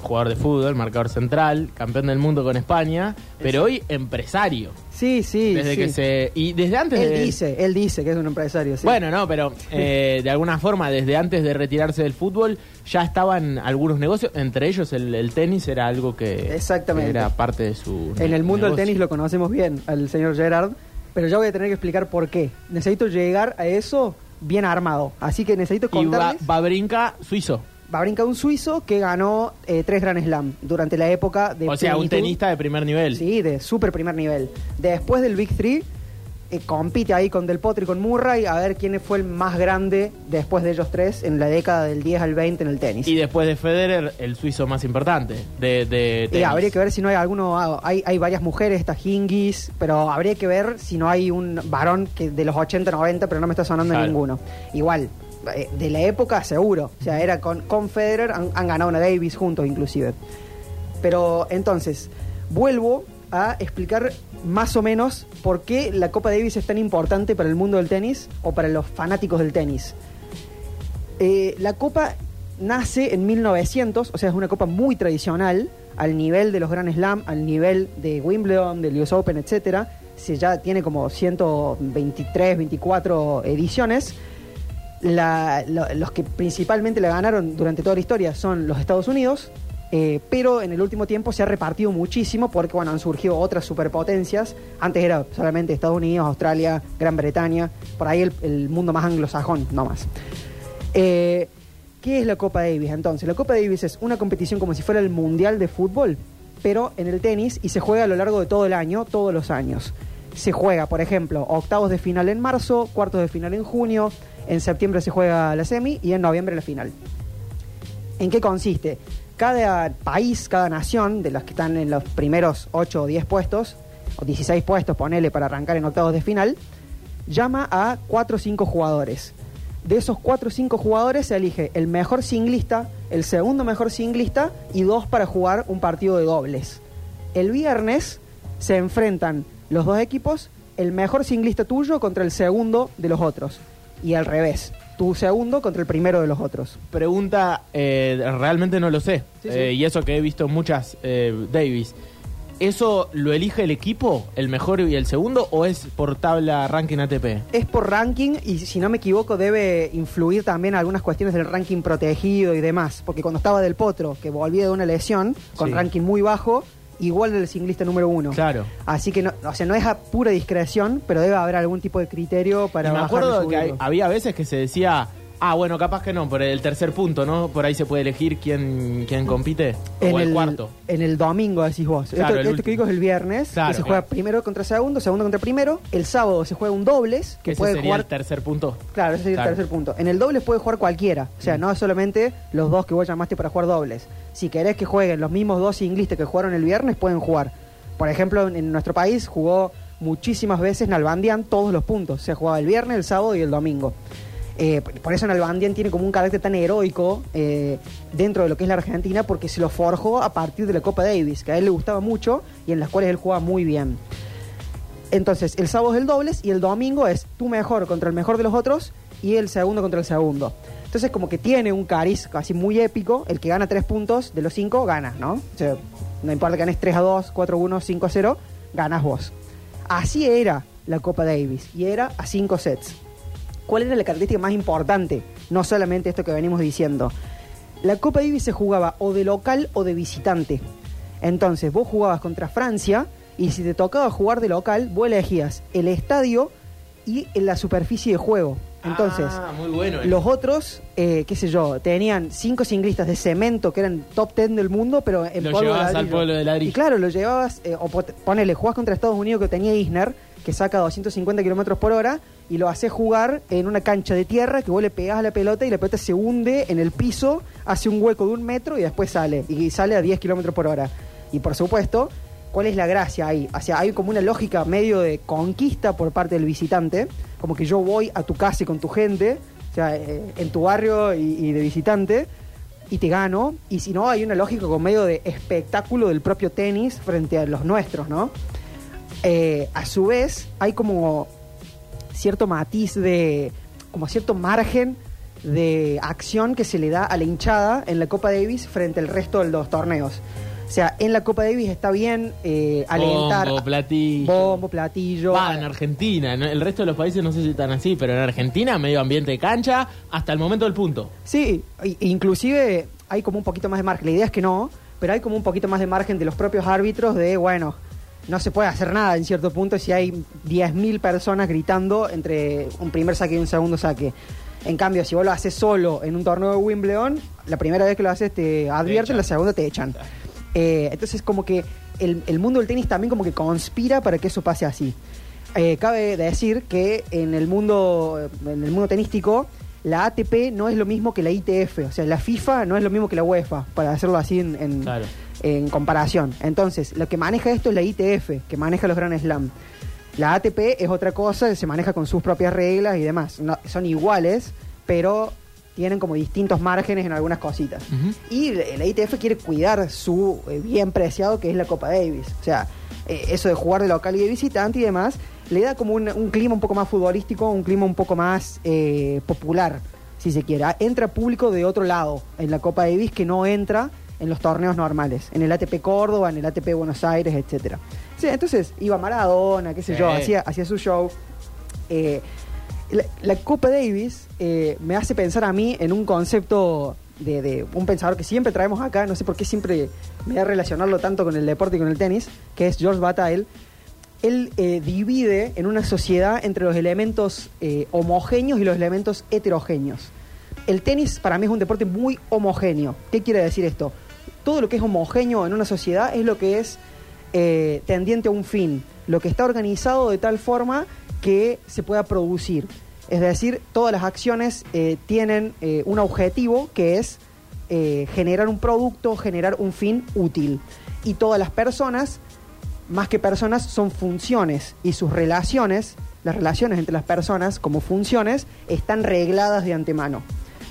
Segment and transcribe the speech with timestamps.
[0.01, 4.71] jugador de fútbol, marcador central, campeón del mundo con España, pero hoy empresario.
[4.95, 5.53] Sí, sí.
[5.53, 5.77] Desde sí.
[5.77, 6.31] que se.
[6.35, 7.21] Y desde antes Él de.
[7.23, 8.77] dice, él dice que es un empresario.
[8.77, 8.85] sí.
[8.85, 13.59] Bueno, no, pero eh, de alguna forma, desde antes de retirarse del fútbol, ya estaban
[13.59, 17.09] algunos negocios, entre ellos el, el tenis era algo que, Exactamente.
[17.09, 18.13] era parte de su.
[18.17, 20.71] En el mundo del tenis lo conocemos bien, al señor Gerard,
[21.13, 22.49] pero yo voy a tener que explicar por qué.
[22.69, 25.11] Necesito llegar a eso bien armado.
[25.19, 26.45] Así que necesito Y va, contarles.
[26.45, 27.61] Babrinka, suizo.
[27.93, 31.69] Va a brincar un suizo que ganó eh, tres Grand Slam durante la época de.
[31.69, 33.15] o sea, un tenista de primer nivel.
[33.15, 34.49] Sí, de súper primer nivel.
[34.79, 35.83] Después del Big Three,
[36.51, 39.57] eh, compite ahí con Del Potro y con Murray a ver quién fue el más
[39.57, 43.07] grande después de ellos tres en la década del 10 al 20 en el tenis.
[43.07, 46.45] Y después de Federer, el suizo más importante de, de tenis.
[46.47, 50.11] habría que ver si no hay alguno, ah, hay, hay varias mujeres, está Hingis, pero
[50.11, 53.47] habría que ver si no hay un varón que de los 80, 90, pero no
[53.47, 54.05] me está sonando Claro.
[54.07, 54.39] ninguno.
[54.75, 55.09] Igual,
[55.45, 59.65] de la época seguro, o sea, era con, con Federer, han, ganado una Davis juntos
[59.65, 60.13] inclusive.
[61.01, 62.09] Pero entonces,
[62.49, 64.11] vuelvo a explicar
[64.45, 67.89] más o menos por qué la Copa Davis es tan importante para el mundo del
[67.89, 69.95] tenis o para los fanáticos del tenis.
[71.19, 72.15] Eh, la copa
[72.59, 76.93] nace en 1900, o sea, es una copa muy tradicional, al nivel de los Grand
[76.93, 79.99] Slam, al nivel de Wimbledon, del US Open, etcétera.
[80.15, 84.13] Se ya tiene como 123, 24 ediciones.
[85.05, 89.51] La- lo- los que principalmente la ganaron durante toda la historia son los Estados Unidos,
[89.91, 93.65] eh, pero en el último tiempo se ha repartido muchísimo porque bueno, han surgido otras
[93.65, 94.55] superpotencias.
[94.79, 97.69] Antes era solamente Estados Unidos, Australia, Gran Bretaña,
[97.99, 100.07] por ahí el, el mundo más anglosajón, no más.
[100.95, 101.47] Eh,
[102.01, 103.27] ¿Qué es la Copa Davis entonces?
[103.27, 106.17] La Copa Davis es una competición como si fuera el Mundial de Fútbol,
[106.63, 109.33] pero en el tenis y se juega a lo largo de todo el año, todos
[109.33, 109.93] los años.
[110.35, 114.11] Se juega, por ejemplo, octavos de final en marzo, cuartos de final en junio,
[114.47, 116.91] en septiembre se juega la semi y en noviembre la final.
[118.19, 118.97] ¿En qué consiste?
[119.37, 123.75] Cada país, cada nación, de las que están en los primeros 8 o 10 puestos,
[124.15, 126.55] o 16 puestos, ponele para arrancar en octavos de final,
[127.27, 129.33] llama a 4 o 5 jugadores.
[129.83, 134.51] De esos 4 o 5 jugadores se elige el mejor singlista, el segundo mejor singlista
[134.73, 136.81] y dos para jugar un partido de dobles.
[137.33, 138.19] El viernes
[138.59, 143.59] se enfrentan los dos equipos, el mejor singlista tuyo contra el segundo de los otros.
[144.03, 146.77] Y al revés, tu segundo contra el primero de los otros.
[146.91, 149.19] Pregunta, eh, realmente no lo sé.
[149.41, 149.57] Sí, sí.
[149.57, 151.95] Eh, y eso que he visto muchas eh, Davis.
[152.57, 156.99] ¿Eso lo elige el equipo, el mejor y el segundo, o es por tabla ranking
[156.99, 157.41] ATP?
[157.51, 161.81] Es por ranking y si no me equivoco debe influir también algunas cuestiones del ranking
[161.81, 163.03] protegido y demás.
[163.05, 165.73] Porque cuando estaba Del Potro, que volvía de una lesión, con Sí.
[165.73, 166.63] ranking muy bajo,
[166.99, 168.31] igual del singlista número uno.
[168.31, 168.65] Claro.
[168.85, 171.99] Así que no, o sea, no es a pura discreción, pero debe haber algún tipo
[171.99, 175.07] de criterio para Y me acuerdo que hay- había veces que se decía,
[175.39, 177.49] ah, bueno, capaz que no, por el tercer punto, ¿no?
[177.49, 179.75] Por ahí se puede elegir quién, quién compite.
[180.01, 180.69] o el, cuarto.
[180.87, 182.09] En el domingo, decís vos.
[182.09, 184.09] Claro, esto esto que digo es el viernes, Claro, que se juega claro.
[184.09, 185.81] primero contra segundo, segundo contra primero.
[185.91, 188.77] El sábado se juega un dobles, que Ese puede sería jugar el tercer punto.
[188.93, 189.93] Claro, ese sería el tercer punto.
[189.97, 191.27] En el dobles puede jugar cualquiera.
[191.37, 191.61] O sea, Mm.
[191.61, 194.07] no solamente los dos que vos llamaste para jugar dobles.
[194.35, 197.53] Si querés que jueguen los mismos dos singlistas que jugaron el viernes, pueden jugar.
[197.97, 202.21] Por ejemplo, en, en nuestro país jugó muchísimas veces Nalbandian todos los puntos.
[202.21, 203.93] Se jugaba el viernes, el sábado y el domingo.
[204.57, 207.79] Eh, por eso Nalbandian tiene como un carácter tan heroico eh,
[208.11, 210.81] dentro de lo que es la Argentina, porque se lo forjó a partir de la
[210.81, 213.63] Copa Davis, que a él le gustaba mucho y en las cuales él jugaba muy
[213.63, 213.97] bien.
[215.11, 218.35] Entonces, el sábado es el dobles y el domingo es tú mejor contra el mejor
[218.35, 220.53] de los otros y el segundo contra el segundo.
[220.95, 223.25] Entonces, como que tiene un cariz casi muy épico.
[223.27, 225.41] El que gana tres puntos de los cinco gana, ¿no?
[226.23, 228.37] No importa que ganes 3 a 2, 4 a 1, 5 a 0,
[228.73, 229.33] ganas vos.
[229.89, 232.95] Así era la Copa Davis y era a 5 sets.
[233.67, 235.21] ¿Cuál era la característica más importante?
[235.49, 237.11] No solamente esto que venimos diciendo.
[237.83, 240.61] La Copa Davis se jugaba o de local o de visitante.
[241.21, 245.89] Entonces, vos jugabas contra Francia y si te tocaba jugar de local, vos elegías el
[245.89, 246.51] estadio
[247.05, 248.55] y la superficie de juego.
[248.85, 250.01] Entonces, Ah, muy bueno.
[250.01, 250.05] eh.
[250.05, 254.55] los otros, eh, qué sé yo, tenían cinco singlistas de cemento que eran top ten
[254.55, 256.11] del mundo, pero en Lo polvo de llevabas al ladrillo.
[256.15, 256.69] pueblo de ladrillo.
[256.69, 260.13] Y claro, lo llevabas, eh, o ponele, jugás contra Estados Unidos que tenía Isner,
[260.45, 264.61] que saca 250 kilómetros por hora y lo hace jugar en una cancha de tierra
[264.61, 267.41] que vos le pegás a la pelota y la pelota se hunde en el piso,
[267.65, 269.43] hace un hueco de un metro y después sale.
[269.49, 270.87] Y sale a 10 kilómetros por hora.
[271.31, 272.09] Y por supuesto,
[272.55, 273.49] ¿cuál es la gracia ahí?
[273.53, 277.09] O sea, hay como una lógica medio de conquista por parte del visitante,
[277.41, 279.39] como que yo voy a tu casa y con tu gente,
[279.71, 282.27] o sea, eh, en tu barrio y, y de visitante,
[282.89, 283.55] y te gano.
[283.67, 287.45] Y si no, hay una lógica como medio de espectáculo del propio tenis frente a
[287.45, 288.31] los nuestros, ¿no?
[289.23, 291.27] Eh, a su vez, hay como
[292.13, 293.51] cierto matiz de,
[293.91, 294.95] como cierto margen
[295.43, 299.09] de acción que se le da a la hinchada en la Copa Davis frente al
[299.09, 300.21] resto de los torneos.
[300.67, 303.47] O sea, en la Copa Davis está bien eh, alentar.
[303.47, 304.33] Bombo, platillo.
[304.33, 305.33] Bombo, platillo.
[305.33, 306.45] Va, en Argentina, ¿no?
[306.45, 309.31] el resto de los países no sé si están así, pero en Argentina medio ambiente
[309.31, 311.09] de cancha hasta el momento del punto.
[311.23, 314.05] Sí, i- inclusive hay como un poquito más de margen.
[314.07, 314.69] La idea es que no,
[314.99, 317.75] pero hay como un poquito más de margen de los propios árbitros de, bueno,
[318.27, 320.11] no se puede hacer nada en cierto punto si hay
[320.47, 324.13] 10.000 personas gritando entre un primer saque y un segundo saque.
[324.65, 327.95] En cambio, si vos lo haces solo en un torneo de Wimbledon, la primera vez
[327.95, 329.93] que lo haces te advierten, la segunda te echan.
[330.55, 331.63] Eh, entonces, como que
[331.99, 334.93] el, el mundo del tenis también como que conspira para que eso pase así.
[335.53, 339.45] Eh, cabe decir que en el mundo en el mundo tenístico
[339.83, 342.83] la ATP no es lo mismo que la ITF, o sea, la FIFA no es
[342.83, 345.05] lo mismo que la UEFA, para hacerlo así en, en- Claro.
[345.43, 346.33] en comparación.
[346.41, 349.51] Entonces, lo que maneja esto es la ITF, que maneja los Grand Slam.
[350.17, 353.39] La ATP es otra cosa, se maneja con sus propias reglas y demás.
[353.39, 354.53] No- son iguales,
[354.87, 355.31] pero
[355.75, 357.83] tienen como distintos márgenes en algunas cositas.
[358.29, 362.27] Y la ITF quiere cuidar su eh, bien preciado que es la Copa Davis.
[362.39, 362.67] O sea,
[363.07, 365.15] eh, eso de jugar de local y de visitante y demás,
[365.49, 368.59] le da como un, un clima un poco más futbolístico, un clima un poco más
[368.63, 369.79] eh, popular,
[370.17, 370.63] si se quiere.
[370.63, 374.39] Ah, Entra público de otro lado en la Copa Davis que no entra en los
[374.39, 377.77] torneos normales, en el ATP Córdoba, en el ATP Buenos Aires, etcétera.
[378.17, 379.99] Sí, entonces iba Maradona, qué sé Sí.
[379.99, 381.11] yo, hacía, hacía su show.
[381.89, 382.21] Eh,
[383.21, 388.17] la, Copa Davis eh, me hace pensar a mí en un concepto de, un pensador
[388.17, 389.89] que siempre traemos acá, no sé por qué siempre
[390.25, 393.45] me da relacionarlo tanto con el deporte y con el tenis, que es George Bataille.
[394.21, 400.09] Él eh, divide en una sociedad entre los elementos eh, homogéneos y los elementos heterogéneos.
[400.67, 402.95] El tenis para mí es un deporte muy homogéneo.
[403.11, 403.91] ¿Qué quiere decir esto?
[404.43, 406.77] Todo lo que es homogéneo en una sociedad es lo que es
[407.85, 410.87] tendiente a un fin, lo que está organizado de tal forma
[411.25, 412.67] que se pueda producir.
[413.09, 417.17] Es decir, todas las acciones eh, tienen eh, un objetivo que es
[417.67, 420.59] eh, generar un producto, generar un fin útil.
[421.03, 422.19] Y todas las personas,
[422.89, 428.45] más que personas, son funciones y sus relaciones, las relaciones entre las personas como funciones,
[428.67, 430.21] están regladas de antemano.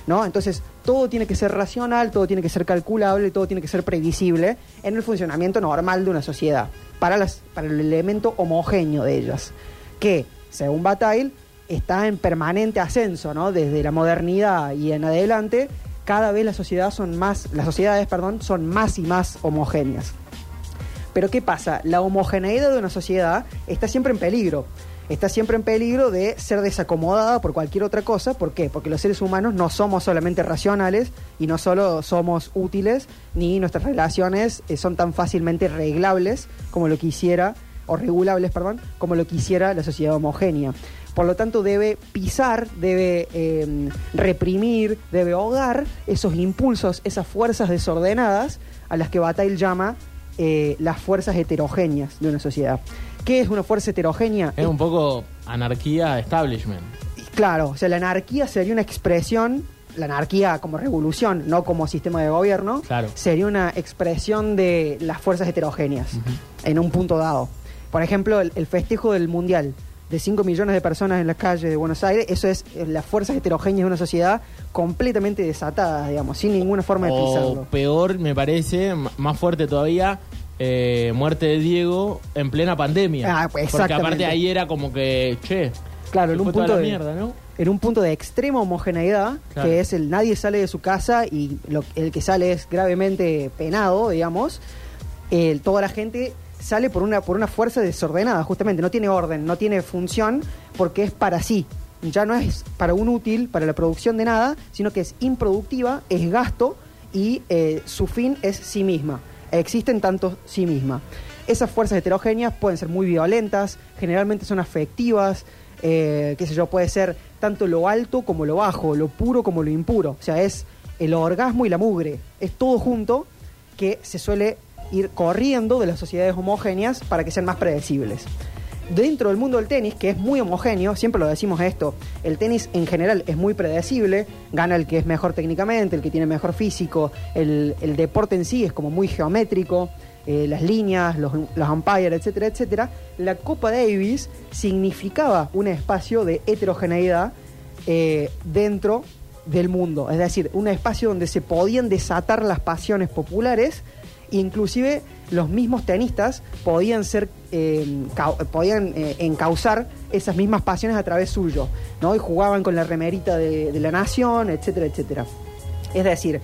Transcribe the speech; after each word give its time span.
¿no? 0.06 0.24
Entonces, 0.24 0.62
todo 0.84 1.08
tiene 1.08 1.26
que 1.26 1.34
ser 1.34 1.50
racional, 1.50 2.12
todo 2.12 2.28
tiene 2.28 2.42
que 2.42 2.48
ser 2.48 2.64
calculable, 2.64 3.32
todo 3.32 3.48
tiene 3.48 3.60
que 3.60 3.66
ser 3.66 3.82
previsible 3.82 4.56
en 4.84 4.94
el 4.94 5.02
funcionamiento 5.02 5.60
normal 5.60 6.04
de 6.04 6.12
una 6.12 6.22
sociedad, 6.22 6.68
para, 7.00 7.26
para 7.54 7.66
el 7.66 7.80
elemento 7.80 8.34
homogéneo 8.36 9.02
de 9.02 9.18
ellas, 9.18 9.50
que, 9.98 10.26
según 10.54 10.82
Bataille, 10.82 11.32
está 11.68 12.06
en 12.06 12.16
permanente 12.16 12.80
ascenso, 12.80 13.34
¿no? 13.34 13.52
Desde 13.52 13.82
la 13.82 13.90
modernidad 13.90 14.72
y 14.72 14.92
en 14.92 15.04
adelante, 15.04 15.68
cada 16.04 16.32
vez 16.32 16.44
las 16.44 16.56
sociedades 16.56 16.94
son 16.94 17.16
más, 17.16 17.52
las 17.52 17.64
sociedades, 17.64 18.06
perdón, 18.06 18.40
son 18.40 18.66
más 18.66 18.98
y 18.98 19.02
más 19.02 19.38
homogéneas. 19.42 20.12
Pero 21.12 21.30
¿qué 21.30 21.42
pasa? 21.42 21.80
La 21.84 22.00
homogeneidad 22.00 22.70
de 22.70 22.78
una 22.78 22.90
sociedad 22.90 23.46
está 23.66 23.88
siempre 23.88 24.12
en 24.12 24.18
peligro. 24.18 24.66
Está 25.08 25.28
siempre 25.28 25.56
en 25.56 25.62
peligro 25.62 26.10
de 26.10 26.34
ser 26.38 26.62
desacomodada 26.62 27.40
por 27.42 27.52
cualquier 27.52 27.84
otra 27.84 28.02
cosa. 28.02 28.34
¿Por 28.34 28.52
qué? 28.52 28.70
Porque 28.70 28.88
los 28.88 29.02
seres 29.02 29.20
humanos 29.20 29.52
no 29.52 29.68
somos 29.68 30.04
solamente 30.04 30.42
racionales 30.42 31.10
y 31.38 31.46
no 31.46 31.58
solo 31.58 32.00
somos 32.02 32.50
útiles, 32.54 33.06
ni 33.34 33.60
nuestras 33.60 33.84
relaciones 33.84 34.62
eh, 34.68 34.78
son 34.78 34.96
tan 34.96 35.12
fácilmente 35.12 35.68
reglables 35.68 36.48
como 36.70 36.88
lo 36.88 36.96
quisiera, 36.96 37.54
o 37.86 37.96
regulables, 37.96 38.50
perdón, 38.50 38.80
como 38.98 39.14
lo 39.14 39.26
quisiera 39.26 39.74
la 39.74 39.82
sociedad 39.82 40.14
homogénea. 40.14 40.72
Por 41.14 41.26
lo 41.26 41.36
tanto, 41.36 41.62
debe 41.62 41.96
pisar, 42.12 42.68
debe 42.80 43.28
eh, 43.32 43.88
reprimir, 44.14 44.98
debe 45.12 45.32
ahogar 45.32 45.84
esos 46.06 46.34
impulsos, 46.34 47.00
esas 47.04 47.26
fuerzas 47.26 47.68
desordenadas 47.68 48.58
a 48.88 48.96
las 48.96 49.10
que 49.10 49.20
Bataille 49.20 49.56
llama 49.56 49.94
eh, 50.38 50.74
las 50.80 50.98
fuerzas 51.00 51.36
heterogéneas 51.36 52.18
de 52.18 52.28
una 52.30 52.40
sociedad. 52.40 52.80
¿Qué 53.24 53.40
es 53.40 53.48
una 53.48 53.62
fuerza 53.62 53.92
heterogénea? 53.92 54.52
Es 54.56 54.66
un 54.66 54.76
poco 54.76 55.24
anarquía 55.46 56.18
establishment. 56.18 56.80
Claro, 57.36 57.70
o 57.70 57.76
sea, 57.76 57.88
la 57.88 57.96
anarquía 57.96 58.46
sería 58.48 58.72
una 58.72 58.82
expresión, 58.82 59.64
la 59.96 60.06
anarquía 60.06 60.58
como 60.58 60.78
revolución, 60.78 61.44
no 61.46 61.62
como 61.64 61.86
sistema 61.86 62.22
de 62.22 62.28
gobierno, 62.28 62.82
Claro. 62.82 63.08
sería 63.14 63.46
una 63.46 63.72
expresión 63.76 64.56
de 64.56 64.98
las 65.00 65.20
fuerzas 65.20 65.46
heterogéneas 65.48 66.08
en 66.64 66.78
un 66.80 66.90
punto 66.90 67.18
dado. 67.18 67.48
Por 67.94 68.02
ejemplo, 68.02 68.40
el, 68.40 68.50
el 68.56 68.66
festejo 68.66 69.12
del 69.12 69.28
Mundial 69.28 69.72
de 70.10 70.18
5 70.18 70.42
millones 70.42 70.74
de 70.74 70.80
personas 70.80 71.20
en 71.20 71.28
las 71.28 71.36
calles 71.36 71.70
de 71.70 71.76
Buenos 71.76 72.02
Aires, 72.02 72.26
eso 72.28 72.48
es 72.48 72.64
eh, 72.74 72.84
las 72.88 73.04
fuerzas 73.06 73.36
heterogéneas 73.36 73.82
de 73.84 73.86
una 73.86 73.96
sociedad 73.96 74.42
completamente 74.72 75.44
desatadas, 75.44 76.08
digamos, 76.08 76.36
sin 76.38 76.54
ninguna 76.54 76.82
forma 76.82 77.06
de 77.06 77.12
O 77.12 77.24
pisarlo. 77.24 77.66
peor, 77.70 78.18
me 78.18 78.34
parece, 78.34 78.96
más 79.16 79.38
fuerte 79.38 79.68
todavía, 79.68 80.18
eh, 80.58 81.12
muerte 81.14 81.46
de 81.46 81.60
Diego 81.60 82.20
en 82.34 82.50
plena 82.50 82.76
pandemia. 82.76 83.42
Ah, 83.44 83.48
pues, 83.48 83.70
Porque 83.70 83.94
aparte 83.94 84.26
ahí 84.26 84.48
era 84.48 84.66
como 84.66 84.92
que, 84.92 85.38
che, 85.44 85.70
Claro, 86.10 86.32
en 86.32 86.40
un 86.40 86.50
punto 86.50 86.76
de 86.76 86.82
mierda, 86.82 87.14
¿no? 87.14 87.32
en 87.58 87.68
un 87.68 87.78
punto 87.78 88.00
de 88.00 88.10
extrema 88.10 88.60
homogeneidad, 88.60 89.34
Claro. 89.52 89.68
que 89.68 89.78
es 89.78 89.92
el 89.92 90.10
nadie 90.10 90.34
sale 90.34 90.58
de 90.58 90.66
su 90.66 90.80
casa 90.80 91.26
y 91.26 91.58
lo- 91.68 91.84
el 91.94 92.10
que 92.10 92.20
sale 92.20 92.50
es 92.50 92.68
gravemente 92.68 93.52
penado, 93.56 94.08
digamos. 94.10 94.60
El- 95.30 95.60
toda 95.60 95.80
la 95.80 95.88
gente 95.88 96.32
sale 96.64 96.88
por 96.88 97.02
una, 97.02 97.20
por 97.20 97.36
una 97.36 97.46
fuerza 97.46 97.82
desordenada, 97.82 98.42
justamente, 98.42 98.80
no 98.80 98.90
tiene 98.90 99.10
orden, 99.10 99.44
no 99.44 99.56
tiene 99.58 99.82
función, 99.82 100.42
porque 100.78 101.02
es 101.02 101.10
para 101.10 101.42
sí. 101.42 101.66
Ya 102.00 102.24
no 102.24 102.34
es 102.34 102.64
para 102.78 102.94
un 102.94 103.10
útil, 103.10 103.48
para 103.50 103.66
la 103.66 103.74
producción 103.74 104.16
de 104.16 104.24
nada, 104.24 104.56
sino 104.72 104.90
que 104.90 105.00
es 105.00 105.14
improductiva, 105.20 106.02
es 106.08 106.30
gasto 106.30 106.76
y 107.12 107.42
eh, 107.50 107.82
su 107.84 108.06
fin 108.06 108.38
es 108.40 108.56
sí 108.56 108.82
misma. 108.82 109.20
Existe 109.52 109.90
en 109.90 110.00
tanto 110.00 110.38
sí 110.46 110.64
misma. 110.64 111.02
Esas 111.46 111.70
fuerzas 111.70 111.98
heterogéneas 111.98 112.54
pueden 112.54 112.78
ser 112.78 112.88
muy 112.88 113.06
violentas, 113.06 113.78
generalmente 113.98 114.46
son 114.46 114.58
afectivas, 114.58 115.44
eh, 115.82 116.34
qué 116.38 116.46
sé 116.46 116.54
yo, 116.54 116.66
puede 116.66 116.88
ser 116.88 117.14
tanto 117.40 117.66
lo 117.66 117.88
alto 117.88 118.22
como 118.22 118.46
lo 118.46 118.56
bajo, 118.56 118.96
lo 118.96 119.08
puro 119.08 119.42
como 119.42 119.62
lo 119.62 119.68
impuro. 119.68 120.16
O 120.18 120.22
sea, 120.22 120.42
es 120.42 120.64
el 120.98 121.12
orgasmo 121.12 121.66
y 121.66 121.68
la 121.68 121.76
mugre. 121.76 122.20
Es 122.40 122.52
todo 122.52 122.78
junto 122.78 123.26
que 123.76 123.98
se 124.02 124.18
suele 124.18 124.56
ir 124.92 125.10
corriendo 125.10 125.80
de 125.80 125.86
las 125.86 125.98
sociedades 125.98 126.36
homogéneas 126.36 127.00
para 127.00 127.24
que 127.24 127.30
sean 127.30 127.44
más 127.44 127.56
predecibles. 127.56 128.24
dentro 128.94 129.30
del 129.30 129.38
mundo 129.38 129.56
del 129.56 129.66
tenis, 129.66 129.94
que 129.94 130.10
es 130.10 130.16
muy 130.18 130.40
homogéneo, 130.40 130.94
siempre 130.94 131.18
lo 131.18 131.26
decimos 131.26 131.60
esto, 131.60 131.94
el 132.22 132.36
tenis 132.36 132.68
en 132.74 132.86
general 132.86 133.24
es 133.26 133.36
muy 133.36 133.54
predecible, 133.54 134.26
gana 134.52 134.76
el 134.76 134.86
que 134.86 134.98
es 134.98 135.06
mejor 135.06 135.32
técnicamente, 135.32 135.96
el 135.96 136.02
que 136.02 136.10
tiene 136.10 136.26
mejor 136.26 136.52
físico, 136.52 137.10
el, 137.34 137.74
el 137.80 137.96
deporte 137.96 138.36
en 138.36 138.44
sí 138.44 138.64
es 138.64 138.72
como 138.72 138.90
muy 138.90 139.08
geométrico, 139.08 139.88
eh, 140.26 140.46
las 140.48 140.62
líneas, 140.62 141.18
los, 141.18 141.32
los 141.54 141.68
umpires, 141.68 142.12
etcétera, 142.12 142.46
etcétera. 142.46 142.90
La 143.18 143.34
Copa 143.34 143.70
Davis 143.70 144.30
significaba 144.50 145.50
un 145.52 145.66
espacio 145.66 146.24
de 146.24 146.40
heterogeneidad 146.46 147.32
eh, 147.86 148.30
dentro 148.44 149.04
del 149.44 149.68
mundo, 149.68 150.08
es 150.08 150.16
decir, 150.16 150.50
un 150.54 150.68
espacio 150.68 151.10
donde 151.10 151.26
se 151.26 151.42
podían 151.42 151.90
desatar 151.90 152.42
las 152.42 152.60
pasiones 152.60 153.10
populares 153.10 153.82
inclusive 154.38 155.02
los 155.30 155.48
mismos 155.48 155.84
tenistas 155.86 156.42
podían 156.64 157.04
ser 157.04 157.28
eh, 157.52 157.86
podían 158.50 158.92
eh, 158.96 159.16
encauzar 159.18 159.88
esas 160.12 160.36
mismas 160.36 160.62
pasiones 160.62 160.98
a 160.98 161.02
través 161.02 161.30
suyo, 161.30 161.68
¿no? 162.00 162.14
Y 162.14 162.18
jugaban 162.18 162.62
con 162.62 162.74
la 162.74 162.84
remerita 162.84 163.36
de, 163.36 163.78
la 163.80 163.90
nación, 163.90 164.50
etcétera, 164.50 164.86
etcétera. 164.86 165.26
Es 165.94 166.04
decir, 166.04 166.40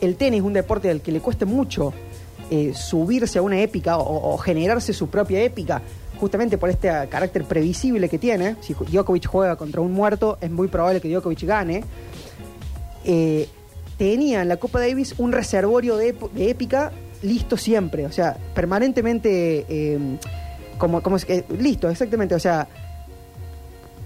el 0.00 0.16
tenis 0.16 0.40
es 0.40 0.46
un 0.46 0.52
deporte 0.52 0.90
al 0.90 1.00
que 1.00 1.12
le 1.12 1.20
cuesta 1.20 1.46
mucho 1.46 1.92
eh, 2.50 2.72
subirse 2.74 3.38
a 3.38 3.42
una 3.42 3.60
épica 3.60 3.98
o, 3.98 4.36
generarse 4.38 4.92
su 4.92 5.08
propia 5.08 5.42
épica, 5.42 5.82
justamente 6.18 6.58
por 6.58 6.70
este 6.70 6.88
carácter 7.08 7.44
previsible 7.44 8.08
que 8.08 8.18
tiene. 8.18 8.56
Si 8.60 8.74
Djokovic 8.74 9.26
juega 9.26 9.56
contra 9.56 9.80
un 9.80 9.92
muerto, 9.92 10.38
es 10.40 10.50
muy 10.50 10.68
probable 10.68 11.00
que 11.00 11.08
Djokovic 11.08 11.42
gane. 11.44 11.84
Eh, 13.04 13.48
tenía 13.98 14.42
en 14.42 14.48
la 14.48 14.56
Copa 14.56 14.80
Davis 14.80 15.14
un 15.18 15.32
reservorio 15.32 15.96
de 15.96 16.16
épica 16.36 16.90
listo 17.22 17.56
siempre, 17.56 18.06
o 18.06 18.12
sea, 18.12 18.36
permanentemente 18.54 19.64
eh, 19.68 19.98
como, 20.78 21.02
como 21.02 21.16
que- 21.18 21.44
listo, 21.58 21.88
exactamente, 21.88 22.34
o 22.34 22.38
sea, 22.40 22.66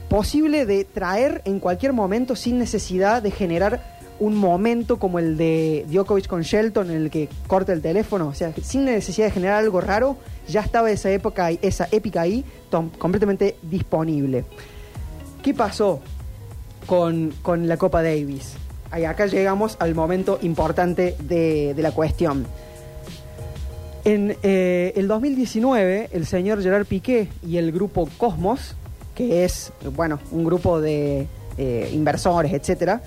posible 0.09 0.65
de 0.67 0.85
traer 0.85 1.43
en 1.45 1.61
cualquier 1.61 1.93
momento 1.93 2.35
sin 2.37 2.59
necesidad 2.59 3.23
de 3.23 3.31
generar 3.31 3.99
un 4.21 4.35
momento 4.35 4.99
como 4.99 5.19
el 5.19 5.37
de 5.37 5.85
Djokovic 5.91 6.27
con 6.27 6.43
Shelton 6.43 6.91
en 6.91 6.97
el 6.97 7.11
que 7.11 7.29
corta 7.47 7.73
el 7.73 7.81
teléfono, 7.83 8.29
o 8.29 8.35
sea, 8.35 8.53
sin 8.63 8.85
necesidad 8.85 9.27
de 9.29 9.33
generar 9.33 9.57
algo 9.63 9.81
raro, 9.81 10.17
ya 10.49 10.61
estaba 10.61 10.91
esa 10.91 11.11
época, 11.11 11.51
esa 11.51 11.87
épica 11.93 12.23
ahí 12.23 12.45
tom- 12.71 12.91
completamente 12.99 13.57
disponible. 13.63 14.45
¿Qué 15.43 15.55
pasó 15.55 16.01
con, 16.87 17.33
con 17.43 17.69
la 17.69 17.77
Copa 17.77 18.03
Davis? 18.03 18.55
Ahí, 18.91 19.05
acá 19.05 19.27
llegamos 19.27 19.77
al 19.79 19.95
momento 19.95 20.39
importante 20.43 21.15
de 21.21 21.75
la 21.77 21.93
cuestión. 21.93 22.47
En 24.09 24.37
eh, 24.43 24.95
el 24.97 25.07
2019, 25.07 26.09
el 26.13 26.25
señor 26.25 26.63
Gerard 26.63 26.87
Piqué 26.87 27.29
y 27.47 27.59
el 27.59 27.73
grupo 27.73 28.09
Cosmos, 28.17 28.75
que 29.15 29.45
es, 29.45 29.71
bueno, 29.95 30.19
un 30.31 30.45
grupo 30.47 30.81
de 30.81 31.27
eh, 31.59 31.91
inversores, 31.93 32.55
etcétera, 32.55 33.03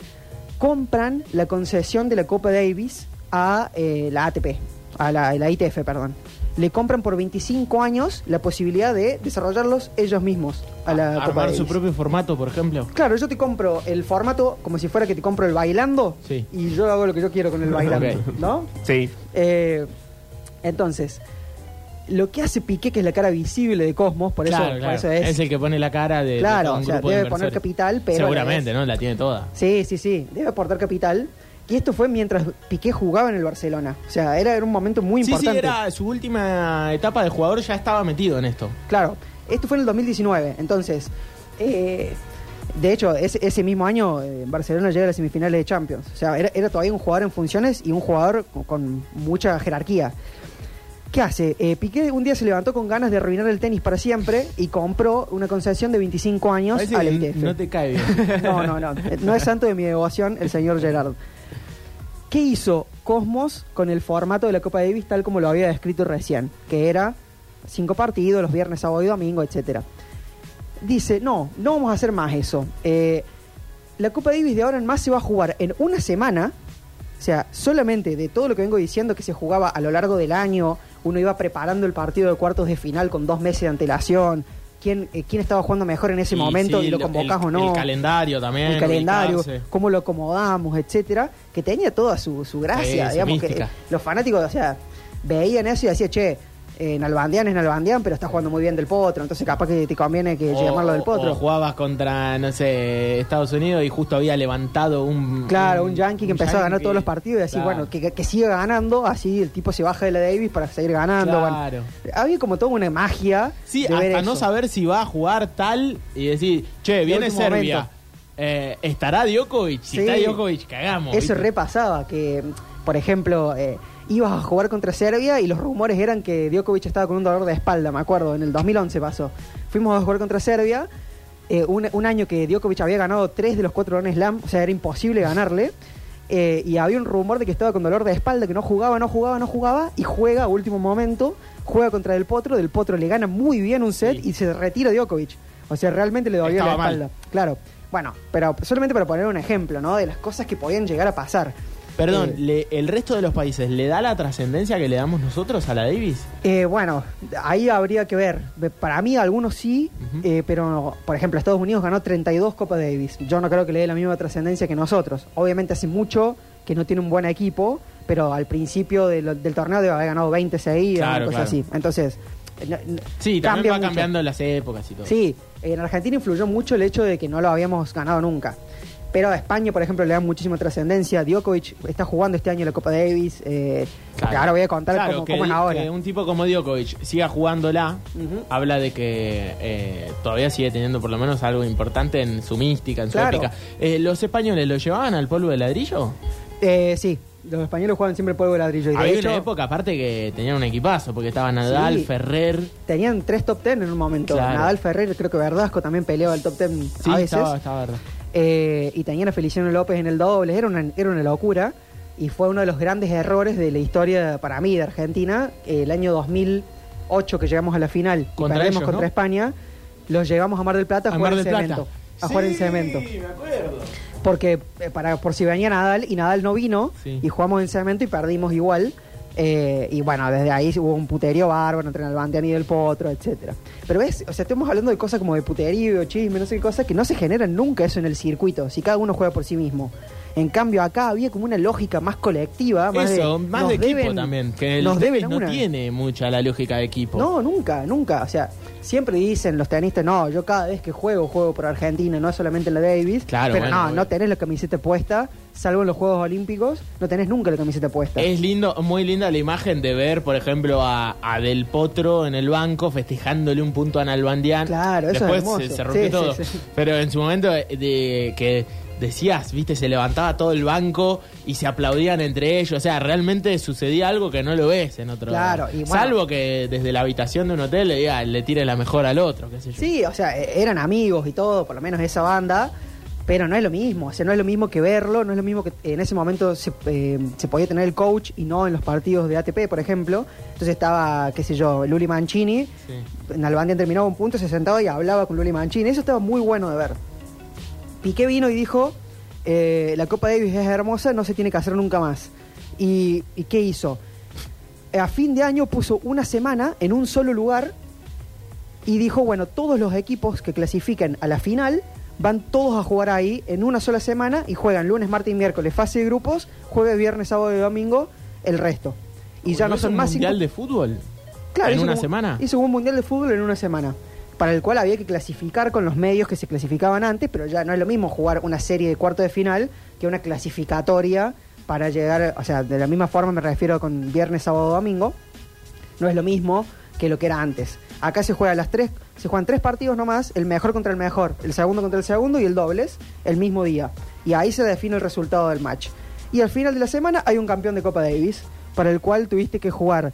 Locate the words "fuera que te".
14.87-15.21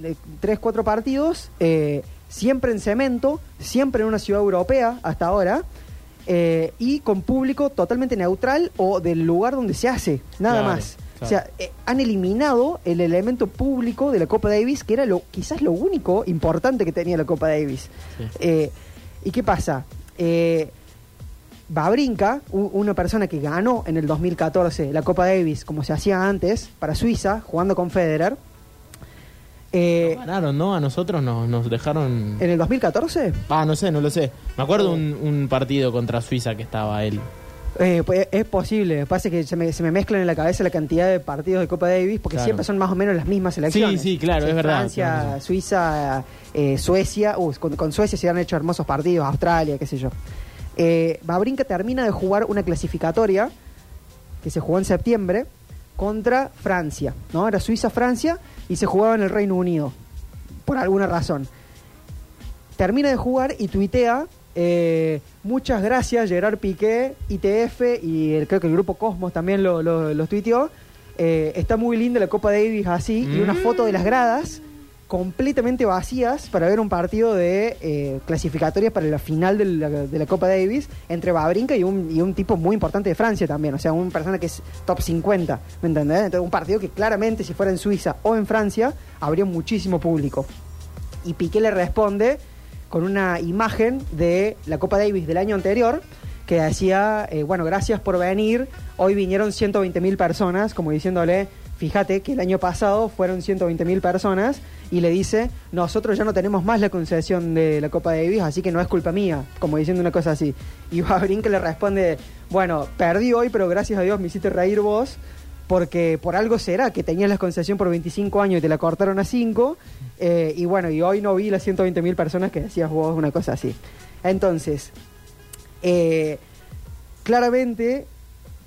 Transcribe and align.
de 0.00 0.16
tres, 0.40 0.58
cuatro 0.58 0.84
partidos, 0.84 1.50
eh, 1.60 2.02
siempre 2.28 2.72
en 2.72 2.80
cemento, 2.80 3.40
siempre 3.58 4.02
en 4.02 4.08
una 4.08 4.18
ciudad 4.18 4.40
europea 4.40 4.98
hasta 5.02 5.26
ahora, 5.26 5.62
eh, 6.26 6.72
y 6.78 7.00
con 7.00 7.22
público 7.22 7.70
totalmente 7.70 8.16
neutral 8.16 8.72
o 8.76 9.00
del 9.00 9.22
lugar 9.24 9.54
donde 9.54 9.74
se 9.74 9.88
hace, 9.88 10.20
nada 10.40 10.60
Claro, 10.60 10.74
más. 10.76 10.96
Claro. 11.18 11.26
O 11.26 11.28
sea, 11.28 11.50
eh, 11.58 11.70
han 11.86 12.00
eliminado 12.00 12.80
el 12.84 13.00
elemento 13.00 13.46
público 13.46 14.12
de 14.12 14.18
la 14.18 14.26
Copa 14.26 14.48
Davis, 14.48 14.84
que 14.84 14.94
era 14.94 15.06
lo 15.06 15.22
quizás 15.30 15.62
lo 15.62 15.72
único 15.72 16.24
importante 16.26 16.84
que 16.84 16.92
tenía 16.92 17.16
la 17.16 17.24
Copa 17.24 17.48
Davis. 17.48 17.88
Sí. 18.18 18.24
Eh, 18.40 18.70
¿Y 19.24 19.30
qué 19.30 19.42
pasa? 19.42 19.84
Eh, 20.18 20.70
Babrinka, 21.68 22.42
una 22.52 22.94
persona 22.94 23.26
que 23.26 23.40
ganó 23.40 23.82
en 23.88 23.96
el 23.96 24.06
2014 24.06 24.92
la 24.92 25.02
Copa 25.02 25.26
Davis 25.26 25.64
como 25.64 25.82
se 25.82 25.92
hacía 25.92 26.28
antes 26.28 26.70
para 26.78 26.94
Suiza, 26.94 27.40
jugando 27.44 27.74
con 27.74 27.90
Federer. 27.90 28.36
eh, 29.72 30.14
Ganaron, 30.16 30.56
¿no? 30.56 30.76
A 30.76 30.80
nosotros 30.80 31.22
nos, 31.24 31.48
nos 31.48 31.68
dejaron... 31.68 32.36
¿En 32.38 32.50
el 32.50 32.58
2014? 32.58 33.32
Ah, 33.48 33.64
no 33.66 33.74
sé, 33.74 33.90
no 33.90 34.00
lo 34.00 34.10
sé. 34.10 34.30
Me 34.56 34.62
acuerdo 34.62 34.92
un, 34.92 35.12
un 35.20 35.48
partido 35.48 35.90
contra 35.90 36.20
Suiza 36.20 36.54
que 36.54 36.62
estaba 36.62 37.02
él. 37.04 37.18
Eh, 37.78 38.02
pues, 38.06 38.28
es 38.32 38.44
posible, 38.46 39.04
pasa 39.06 39.28
que 39.28 39.44
se 39.44 39.54
me, 39.54 39.72
se 39.72 39.82
me 39.82 39.90
mezclan 39.90 40.20
en 40.22 40.26
la 40.26 40.34
cabeza 40.34 40.64
la 40.64 40.70
cantidad 40.70 41.08
de 41.10 41.20
partidos 41.20 41.60
de 41.60 41.68
Copa 41.68 41.88
Davis 41.88 42.20
porque 42.20 42.36
Claro. 42.36 42.44
siempre 42.46 42.64
son 42.64 42.78
más 42.78 42.90
o 42.90 42.94
menos 42.94 43.14
las 43.14 43.26
mismas 43.26 43.54
selecciones. 43.54 44.00
Sí, 44.00 44.12
sí, 44.12 44.18
claro, 44.18 44.46
es 44.46 44.54
verdad. 44.54 44.78
Francia, 44.78 45.04
Tienes 45.12 45.24
razón. 45.26 45.40
Suiza, 45.42 46.24
eh, 46.54 46.78
Suecia, 46.78 47.34
uh, 47.38 47.52
con, 47.60 47.76
con 47.76 47.92
Suecia 47.92 48.16
se 48.16 48.28
han 48.28 48.38
hecho 48.38 48.56
hermosos 48.56 48.86
partidos, 48.86 49.26
Australia, 49.26 49.76
qué 49.78 49.86
sé 49.86 49.98
yo. 49.98 50.08
Eh, 50.78 51.20
Babrinka 51.22 51.64
termina 51.64 52.04
de 52.04 52.10
jugar 52.10 52.44
una 52.46 52.62
clasificatoria 52.62 53.50
que 54.42 54.50
se 54.50 54.60
jugó 54.60 54.78
en 54.78 54.84
septiembre 54.86 55.44
contra 55.96 56.50
Francia, 56.54 57.14
¿no? 57.32 57.46
Era 57.48 57.60
Suiza-Francia 57.60 58.38
y 58.68 58.76
se 58.76 58.86
jugaba 58.86 59.14
en 59.16 59.22
el 59.22 59.30
Reino 59.30 59.54
Unido, 59.54 59.92
por 60.64 60.78
alguna 60.78 61.06
razón. 61.06 61.46
Termina 62.76 63.08
de 63.08 63.16
jugar 63.16 63.54
y 63.58 63.68
tuitea, 63.68 64.26
eh, 64.56 65.20
muchas 65.44 65.82
gracias 65.82 66.28
Gerard 66.28 66.56
Piqué, 66.58 67.14
ITF 67.28 68.02
y 68.02 68.32
el- 68.34 68.48
creo 68.48 68.58
que 68.60 68.66
el 68.66 68.72
grupo 68.72 68.94
Cosmos 68.94 69.32
también 69.32 69.62
lo, 69.62 69.82
lo, 69.82 70.12
lo 70.14 70.26
tuiteó. 70.26 70.70
Eh, 71.18 71.52
está 71.56 71.76
muy 71.76 71.96
linda 71.96 72.18
la 72.20 72.26
Copa 72.26 72.50
Davis 72.50 72.86
así 72.86 73.20
y 73.30 73.40
una 73.40 73.52
Mm. 73.54 73.58
foto 73.62 73.84
de 73.86 73.92
las 73.92 74.04
gradas 74.04 74.60
completamente 75.08 75.84
vacías 75.86 76.48
para 76.48 76.66
ver 76.68 76.80
un 76.80 76.88
partido 76.88 77.32
de 77.34 77.76
eh, 77.80 78.18
clasificatorias 78.26 78.92
para 78.92 79.06
la 79.06 79.18
final 79.20 79.56
de 79.56 79.64
la, 79.64 79.88
de 79.88 80.18
la 80.18 80.26
Copa 80.26 80.48
Davis 80.48 80.88
entre 81.08 81.30
Babrinka 81.32 81.76
y 81.76 81.84
un, 81.84 82.10
y 82.10 82.20
un 82.20 82.34
tipo 82.34 82.56
muy 82.56 82.74
importante 82.74 83.08
de 83.08 83.14
Francia 83.14 83.46
también, 83.46 83.72
o 83.74 83.78
sea, 83.78 83.92
una 83.92 84.10
persona 84.10 84.38
que 84.38 84.46
es 84.46 84.60
top 84.84 85.00
50, 85.00 85.60
¿me 85.82 85.88
entendés? 85.88 86.18
Entonces 86.24 86.40
un 86.40 86.50
partido 86.50 86.80
que 86.80 86.88
claramente 86.88 87.44
si 87.44 87.54
fuera 87.54 87.70
en 87.70 87.78
Suiza 87.78 88.16
o 88.24 88.34
en 88.34 88.46
Francia 88.46 88.92
habría 89.20 89.44
muchísimo 89.44 90.00
público. 90.00 90.44
Y 91.24 91.34
Piqué 91.34 91.60
le 91.60 91.70
responde 91.70 92.38
con 92.88 93.04
una 93.04 93.40
imagen 93.40 94.00
de 94.12 94.56
la 94.66 94.78
Copa 94.78 94.98
Davis 94.98 95.26
del 95.26 95.36
año 95.36 95.54
anterior 95.54 96.02
que 96.46 96.60
decía, 96.60 97.28
eh, 97.30 97.42
bueno, 97.42 97.64
gracias 97.64 98.00
por 98.00 98.18
venir, 98.18 98.68
hoy 98.96 99.14
vinieron 99.14 99.52
120 99.52 100.00
mil 100.00 100.16
personas, 100.16 100.74
como 100.74 100.92
diciéndole, 100.92 101.48
fíjate 101.76 102.22
que 102.22 102.32
el 102.32 102.40
año 102.40 102.58
pasado 102.58 103.08
fueron 103.08 103.42
120 103.42 103.84
mil 103.84 104.00
personas, 104.00 104.60
y 104.90 105.00
le 105.00 105.10
dice, 105.10 105.50
nosotros 105.72 106.16
ya 106.16 106.24
no 106.24 106.32
tenemos 106.32 106.64
más 106.64 106.80
la 106.80 106.88
concesión 106.88 107.54
de 107.54 107.80
la 107.80 107.88
Copa 107.88 108.12
Davis, 108.12 108.42
así 108.42 108.62
que 108.62 108.70
no 108.70 108.80
es 108.80 108.86
culpa 108.86 109.10
mía, 109.10 109.44
como 109.58 109.76
diciendo 109.76 110.00
una 110.00 110.12
cosa 110.12 110.32
así. 110.32 110.54
Y 110.92 111.00
Babrinka 111.00 111.48
le 111.48 111.58
responde, 111.58 112.18
bueno, 112.50 112.86
perdí 112.96 113.32
hoy, 113.32 113.48
pero 113.48 113.68
gracias 113.68 113.98
a 113.98 114.02
Dios 114.02 114.20
me 114.20 114.28
hiciste 114.28 114.48
reír 114.48 114.80
vos, 114.80 115.18
porque 115.66 116.18
por 116.20 116.36
algo 116.36 116.58
será 116.58 116.92
que 116.92 117.02
tenías 117.02 117.28
la 117.28 117.38
concesión 117.38 117.76
por 117.76 117.88
25 117.88 118.40
años 118.40 118.58
y 118.58 118.62
te 118.62 118.68
la 118.68 118.78
cortaron 118.78 119.18
a 119.18 119.24
5, 119.24 119.76
eh, 120.18 120.54
y 120.56 120.64
bueno, 120.64 120.90
y 120.90 121.02
hoy 121.02 121.20
no 121.20 121.34
vi 121.34 121.50
las 121.50 121.62
120 121.62 122.02
mil 122.02 122.14
personas 122.14 122.52
que 122.52 122.60
decías 122.60 122.90
vos, 122.90 123.16
una 123.16 123.32
cosa 123.32 123.54
así. 123.54 123.74
Entonces, 124.22 124.92
eh, 125.82 126.38
claramente 127.22 128.06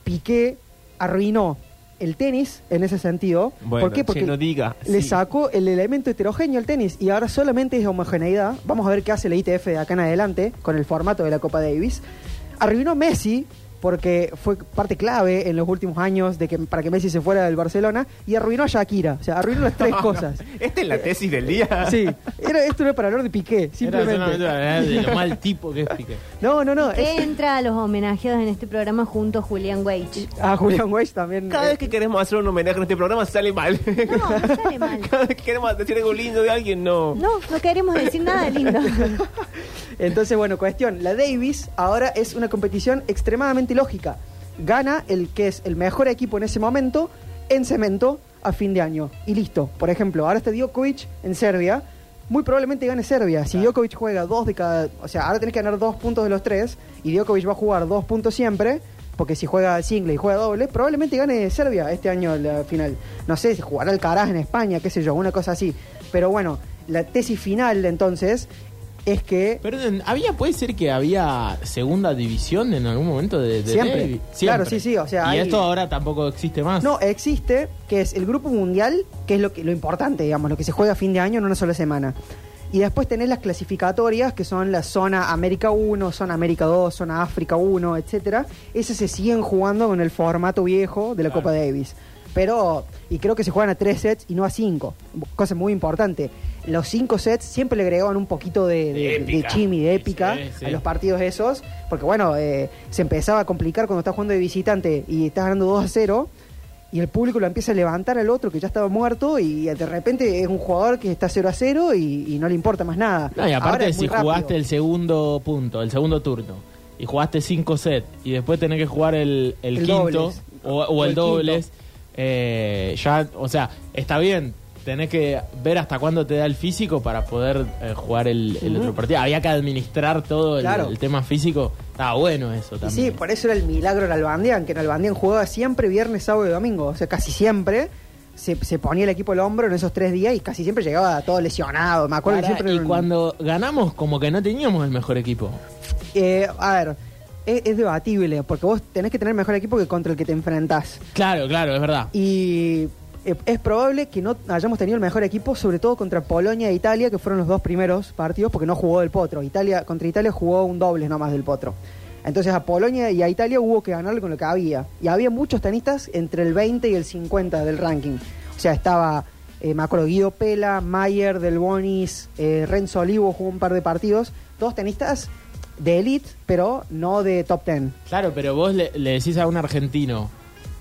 Piqué 0.03 0.57
arruinó 0.97 1.57
el 1.99 2.15
tenis 2.15 2.61
en 2.69 2.83
ese 2.83 2.97
sentido. 2.97 3.53
Bueno, 3.61 3.87
¿Por 3.87 3.95
qué? 3.95 4.03
Porque 4.03 4.23
no 4.23 4.37
diga, 4.37 4.75
le 4.85 5.01
sí. 5.01 5.09
sacó 5.09 5.49
el 5.49 5.67
elemento 5.67 6.09
heterogéneo 6.09 6.59
al 6.59 6.65
tenis 6.65 6.97
y 6.99 7.09
ahora 7.09 7.27
solamente 7.27 7.77
es 7.77 7.85
homogeneidad. 7.85 8.55
Vamos 8.65 8.87
a 8.87 8.89
ver 8.89 9.03
qué 9.03 9.11
hace 9.11 9.29
la 9.29 9.35
ITF 9.35 9.65
de 9.65 9.77
acá 9.77 9.93
en 9.93 10.01
adelante 10.01 10.53
con 10.61 10.77
el 10.77 10.85
formato 10.85 11.23
de 11.23 11.31
la 11.31 11.39
Copa 11.39 11.61
Davis. 11.61 12.01
Arruinó 12.59 12.95
Messi 12.95 13.45
porque 13.81 14.31
fue 14.41 14.57
parte 14.57 14.97
clave 14.97 15.49
en 15.49 15.55
los 15.55 15.67
últimos 15.67 15.97
años 15.97 16.37
de 16.37 16.47
que 16.47 16.57
para 16.59 16.83
que 16.83 16.89
Messi 16.91 17.09
se 17.09 17.21
fuera 17.21 17.45
del 17.45 17.55
Barcelona 17.55 18.05
y 18.27 18.35
arruinó 18.35 18.63
a 18.63 18.67
Shakira. 18.67 19.17
O 19.19 19.23
sea, 19.23 19.39
arruinó 19.39 19.61
las 19.61 19.73
tres 19.77 19.95
cosas. 19.95 20.39
Esta 20.59 20.81
es 20.81 20.87
la 20.87 20.97
tesis 20.97 21.29
del 21.31 21.47
día. 21.47 21.67
Sí, 21.89 22.07
era, 22.39 22.63
esto 22.65 22.83
no 22.83 22.89
era 22.89 22.95
para 22.95 23.07
hablar 23.07 23.23
de 23.23 23.29
Piqué, 23.29 23.63
Era 23.63 23.73
simplemente. 23.75 24.13
solamente 24.13 24.45
para 24.45 24.81
de 24.81 25.01
lo 25.01 25.13
mal 25.15 25.37
tipo 25.39 25.73
que 25.73 25.81
es 25.81 25.87
Piqué. 25.89 26.15
No, 26.41 26.63
no, 26.63 26.75
no. 26.75 26.91
Que 26.93 27.13
es- 27.15 27.19
entra 27.21 27.57
a 27.57 27.61
los 27.61 27.73
homenajeados 27.73 28.41
en 28.41 28.47
este 28.49 28.67
programa 28.67 29.05
junto 29.05 29.39
a 29.39 29.41
Julián 29.41 29.85
Weich. 29.85 30.27
a 30.41 30.55
Julián 30.57 30.91
Weiss 30.91 31.13
también. 31.13 31.49
Cada 31.49 31.65
eh, 31.65 31.69
vez 31.69 31.77
que 31.77 31.89
queremos 31.89 32.21
hacer 32.21 32.37
un 32.37 32.47
homenaje 32.47 32.77
en 32.77 32.83
este 32.83 32.97
programa 32.97 33.25
sale 33.25 33.51
mal. 33.53 33.79
No, 33.85 34.39
no 34.47 34.55
sale 34.55 34.79
mal. 34.79 34.99
Cada 35.09 35.25
vez 35.25 35.37
que 35.37 35.43
queremos 35.43 35.77
decir 35.77 35.95
algo 35.97 36.13
lindo 36.13 36.41
de 36.41 36.49
alguien, 36.49 36.83
no. 36.83 37.15
No, 37.15 37.39
no 37.49 37.59
queremos 37.59 37.95
decir 37.95 38.21
nada 38.23 38.49
lindo. 38.49 38.79
Entonces, 39.99 40.37
bueno, 40.37 40.57
cuestión. 40.57 41.03
La 41.03 41.13
Davis 41.13 41.69
ahora 41.75 42.07
es 42.07 42.33
una 42.33 42.49
competición 42.49 43.03
extremadamente 43.07 43.75
lógica. 43.75 44.17
Gana 44.57 45.03
el 45.07 45.29
que 45.29 45.47
es 45.47 45.61
el 45.65 45.75
mejor 45.75 46.07
equipo 46.07 46.37
en 46.37 46.43
ese 46.43 46.59
momento 46.59 47.09
en 47.49 47.65
cemento 47.65 48.19
a 48.41 48.53
fin 48.53 48.73
de 48.73 48.81
año. 48.81 49.11
Y 49.25 49.35
listo. 49.35 49.69
Por 49.77 49.89
ejemplo, 49.89 50.25
ahora 50.25 50.37
está 50.37 50.51
Djokovic 50.51 51.07
en 51.23 51.35
Serbia. 51.35 51.83
Muy 52.29 52.43
probablemente 52.43 52.85
gane 52.85 53.03
Serbia. 53.03 53.45
Si 53.45 53.59
Djokovic 53.59 53.95
juega 53.95 54.25
dos 54.25 54.45
de 54.45 54.53
cada... 54.53 54.87
O 55.01 55.07
sea, 55.07 55.27
ahora 55.27 55.39
tenés 55.39 55.53
que 55.53 55.61
ganar 55.61 55.77
dos 55.79 55.95
puntos 55.95 56.23
de 56.23 56.29
los 56.29 56.43
tres. 56.43 56.77
Y 57.03 57.13
Djokovic 57.13 57.47
va 57.47 57.51
a 57.51 57.55
jugar 57.55 57.87
dos 57.87 58.05
puntos 58.05 58.33
siempre. 58.33 58.81
Porque 59.17 59.35
si 59.35 59.47
juega 59.47 59.81
single 59.81 60.13
y 60.13 60.17
juega 60.17 60.39
doble, 60.39 60.69
probablemente 60.69 61.17
gane 61.17 61.49
Serbia 61.49 61.91
este 61.91 62.09
año 62.09 62.37
la 62.37 62.63
final. 62.63 62.95
No 63.27 63.35
sé, 63.35 63.53
si 63.53 63.61
jugará 63.61 63.91
el 63.91 63.99
Caraz 63.99 64.29
en 64.29 64.37
España, 64.37 64.79
qué 64.79 64.89
sé 64.89 65.03
yo, 65.03 65.13
una 65.13 65.33
cosa 65.33 65.51
así. 65.51 65.75
Pero 66.09 66.29
bueno, 66.29 66.57
la 66.87 67.03
tesis 67.03 67.37
final 67.37 67.83
entonces 67.83 68.47
es 69.11 69.23
que 69.23 69.59
Perdón, 69.61 70.01
¿había, 70.05 70.33
puede 70.33 70.53
ser 70.53 70.75
que 70.75 70.91
había 70.91 71.57
segunda 71.63 72.13
división 72.13 72.73
en 72.73 72.85
algún 72.87 73.07
momento 73.07 73.39
de, 73.39 73.63
de 73.63 73.71
Siempre. 73.71 73.99
Davis? 74.01 74.21
Claro, 74.39 74.65
sí, 74.65 74.79
sí, 74.79 74.97
o 74.97 75.07
sea, 75.07 75.25
Y 75.33 75.37
hay- 75.37 75.39
esto 75.39 75.59
ahora 75.59 75.87
tampoco 75.89 76.27
existe 76.27 76.63
más. 76.63 76.83
No, 76.83 76.99
existe, 76.99 77.67
que 77.87 78.01
es 78.01 78.13
el 78.13 78.25
grupo 78.25 78.49
mundial, 78.49 79.05
que 79.27 79.35
es 79.35 79.41
lo, 79.41 79.53
que, 79.53 79.63
lo 79.63 79.71
importante, 79.71 80.23
digamos, 80.23 80.49
lo 80.49 80.57
que 80.57 80.63
se 80.63 80.71
juega 80.71 80.93
a 80.93 80.95
fin 80.95 81.13
de 81.13 81.19
año 81.19 81.39
en 81.39 81.45
una 81.45 81.55
sola 81.55 81.73
semana. 81.73 82.13
Y 82.71 82.77
después 82.79 83.07
tenés 83.07 83.27
las 83.29 83.39
clasificatorias, 83.39 84.33
que 84.33 84.43
son 84.43 84.71
la 84.71 84.83
zona 84.83 85.31
América 85.31 85.71
1, 85.71 86.11
zona 86.11 86.35
América 86.35 86.65
2, 86.65 86.93
zona 86.93 87.23
África 87.23 87.55
1, 87.55 87.97
etcétera. 87.97 88.45
Esas 88.75 88.97
se 88.97 89.07
siguen 89.07 89.41
jugando 89.41 89.87
con 89.87 90.01
el 90.01 90.11
formato 90.11 90.63
viejo 90.63 91.15
de 91.15 91.23
la 91.23 91.29
Claro. 91.29 91.41
Copa 91.41 91.51
Davis. 91.53 91.95
Pero, 92.33 92.85
y 93.09 93.17
creo 93.19 93.35
que 93.35 93.43
se 93.43 93.51
juegan 93.51 93.69
a 93.69 93.75
tres 93.75 94.01
sets 94.01 94.25
y 94.27 94.35
no 94.35 94.43
a 94.45 94.49
cinco. 94.49 94.93
Cosa 95.35 95.55
muy 95.55 95.73
importante. 95.73 96.29
Los 96.67 96.87
cinco 96.87 97.17
sets 97.17 97.43
siempre 97.45 97.75
le 97.77 97.83
agregaban 97.83 98.15
un 98.17 98.27
poquito 98.27 98.67
de, 98.67 98.85
de, 98.85 98.93
De 98.93 98.99
de 99.01 99.15
épica. 99.15 99.47
chimi, 99.49 99.79
de 99.83 99.93
épica 99.95 100.35
Sí, 100.35 100.43
sí. 100.59 100.65
a 100.65 100.69
los 100.69 100.81
partidos 100.81 101.19
esos. 101.21 101.63
Porque 101.89 102.05
bueno, 102.05 102.35
eh, 102.37 102.69
se 102.91 103.01
empezaba 103.01 103.39
a 103.41 103.45
complicar 103.45 103.87
cuando 103.87 103.99
estás 103.99 104.13
jugando 104.13 104.33
de 104.33 104.39
visitante 104.39 105.03
y 105.07 105.27
estás 105.27 105.45
ganando 105.45 105.65
2 105.65 105.85
a 105.85 105.87
0 105.87 106.29
y 106.91 106.99
el 106.99 107.07
público 107.07 107.39
lo 107.39 107.45
empieza 107.47 107.71
a 107.71 107.75
levantar 107.75 108.17
al 108.17 108.29
otro 108.29 108.49
que 108.51 108.59
ya 108.59 108.67
estaba 108.67 108.87
muerto 108.87 109.37
y 109.39 109.65
de 109.65 109.85
repente 109.85 110.41
es 110.41 110.47
un 110.47 110.57
jugador 110.57 110.97
que 110.99 111.11
está 111.11 111.29
0 111.29 111.47
a 111.49 111.53
0 111.53 111.93
y, 111.93 112.25
y 112.35 112.39
no 112.39 112.47
le 112.49 112.55
importa 112.55 112.83
más 112.83 112.97
nada. 112.97 113.31
No, 113.35 113.47
y 113.47 113.53
Ahora 113.53 113.65
aparte 113.67 113.89
es 113.89 113.95
si 113.95 114.01
muy 114.01 114.07
rápido. 114.09 114.23
jugaste 114.23 114.55
el 114.55 114.65
segundo 114.65 115.41
punto, 115.45 115.81
el 115.83 115.91
segundo 115.91 116.21
turno, 116.21 116.55
y 116.97 117.05
jugaste 117.05 117.41
cinco 117.41 117.77
sets, 117.77 118.07
y 118.23 118.31
después 118.31 118.59
tenés 118.59 118.79
que 118.79 118.87
jugar 118.87 119.13
el, 119.13 119.55
el 119.61 119.77
El 119.77 119.85
quinto, 119.85 120.01
dobles. 120.11 120.41
o, 120.63 120.79
o 120.81 120.85
O 120.95 121.03
el 121.03 121.09
el 121.09 121.15
dobles, 121.15 121.71
eh, 122.15 122.95
ya, 123.01 123.27
o 123.35 123.47
sea, 123.47 123.69
está 123.93 124.17
bien, 124.19 124.53
tenés 124.85 125.09
que 125.09 125.39
ver 125.63 125.77
hasta 125.77 125.99
cuándo 125.99 126.25
te 126.25 126.35
da 126.37 126.45
el 126.45 126.55
físico 126.55 127.01
para 127.01 127.25
poder 127.25 127.65
eh, 127.81 127.93
jugar 127.95 128.27
el, 128.27 128.57
otro 128.79 128.93
partido. 128.95 129.19
Había 129.19 129.41
que 129.41 129.47
administrar 129.49 130.21
todo 130.23 130.57
el, 130.57 130.63
Claro. 130.63 130.87
el 130.87 130.97
tema 130.99 131.21
físico. 131.21 131.71
Estaba 131.91 132.13
bueno 132.15 132.53
eso 132.53 132.75
Y 132.77 132.79
también. 132.79 133.05
sí, 133.05 133.11
por 133.11 133.29
eso 133.29 133.47
era 133.49 133.55
el 133.57 133.63
milagro 133.63 134.05
en 134.05 134.11
Albandian, 134.11 134.65
que 134.65 134.71
en 134.71 134.77
Albandian 134.79 135.13
jugaba 135.13 135.45
siempre 135.45 135.87
viernes, 135.89 136.23
sábado 136.23 136.47
y 136.47 136.49
domingo. 136.49 136.85
O 136.87 136.95
sea, 136.95 137.07
casi 137.07 137.31
siempre 137.31 137.89
se, 138.35 138.55
se 138.63 138.79
ponía 138.79 139.03
el 139.03 139.09
equipo 139.09 139.33
al 139.33 139.39
hombro 139.41 139.67
en 139.67 139.73
esos 139.73 139.91
tres 139.93 140.11
días 140.13 140.33
y 140.33 140.39
casi 140.39 140.63
siempre 140.63 140.83
llegaba 140.83 141.21
todo 141.21 141.41
lesionado. 141.41 142.07
Me 142.07 142.15
acuerdo 142.15 142.39
que 142.39 142.45
siempre... 142.47 142.73
y 142.73 142.79
un- 142.79 142.85
cuando 142.87 143.35
ganamos, 143.39 143.93
como 143.93 144.19
que 144.19 144.31
no 144.31 144.41
teníamos 144.41 144.83
el 144.85 144.91
mejor 144.91 145.17
equipo. 145.17 145.51
Eh, 146.15 146.47
a 146.57 146.73
ver, 146.73 146.95
es, 147.57 147.61
es 147.65 147.77
debatible, 147.77 148.43
porque 148.43 148.65
vos 148.65 148.81
tenés 148.93 149.11
que 149.11 149.19
tener 149.19 149.33
mejor 149.33 149.55
equipo 149.55 149.77
que 149.77 149.87
contra 149.87 150.11
el 150.11 150.17
que 150.17 150.25
te 150.25 150.31
enfrentás. 150.31 150.99
Claro, 151.13 151.47
claro, 151.47 151.73
es 151.75 151.81
verdad. 151.81 152.07
Y 152.13 152.87
eh, 153.25 153.35
es 153.45 153.59
probable 153.59 154.07
que 154.07 154.21
no 154.21 154.35
hayamos 154.47 154.79
tenido 154.79 154.95
el 154.95 155.01
mejor 155.01 155.23
equipo, 155.23 155.55
sobre 155.55 155.79
todo 155.79 155.95
contra 155.95 156.21
Polonia 156.21 156.69
e 156.69 156.73
Italia, 156.73 157.09
que 157.09 157.17
fueron 157.17 157.39
los 157.39 157.47
dos 157.47 157.61
primeros 157.61 158.13
partidos, 158.13 158.51
porque 158.51 158.65
no 158.65 158.75
jugó 158.75 159.01
del 159.01 159.09
Potro. 159.09 159.43
Italia 159.43 159.83
Contra 159.83 160.07
Italia 160.07 160.31
jugó 160.31 160.63
un 160.63 160.79
doble 160.79 161.09
nomás 161.09 161.31
del 161.31 161.43
Potro. 161.43 161.73
Entonces 162.23 162.53
a 162.53 162.63
Polonia 162.63 163.11
y 163.11 163.23
a 163.23 163.29
Italia 163.29 163.59
hubo 163.59 163.81
que 163.81 163.91
ganarle 163.91 164.21
con 164.21 164.29
lo 164.29 164.37
que 164.37 164.45
había. 164.45 164.85
Y 165.01 165.07
había 165.07 165.29
muchos 165.29 165.61
tenistas 165.61 166.09
entre 166.13 166.43
el 166.43 166.53
20 166.53 166.89
y 166.89 166.95
el 166.95 167.05
50 167.05 167.63
del 167.65 167.77
ranking. 167.77 168.17
O 168.55 168.59
sea, 168.59 168.73
estaba, 168.73 169.23
eh, 169.61 169.73
me 169.73 169.83
acuerdo, 169.83 170.05
Guido 170.05 170.31
Pela, 170.31 170.81
Mayer, 170.81 171.39
Del 171.39 171.59
Bonis, 171.59 172.29
eh, 172.37 172.65
Renzo 172.67 173.01
Olivo 173.01 173.31
jugó 173.31 173.49
un 173.49 173.59
par 173.59 173.73
de 173.73 173.81
partidos. 173.81 174.33
Todos 174.57 174.75
tenistas 174.75 175.29
de 175.79 175.99
elite, 175.99 176.29
pero 176.45 176.83
no 176.89 177.23
de 177.23 177.43
top 177.43 177.65
10. 177.65 177.83
Claro, 178.07 178.31
pero 178.35 178.53
vos 178.55 178.73
le, 178.73 178.91
le 178.95 179.11
decís 179.11 179.37
a 179.37 179.47
un 179.47 179.57
argentino, 179.57 180.29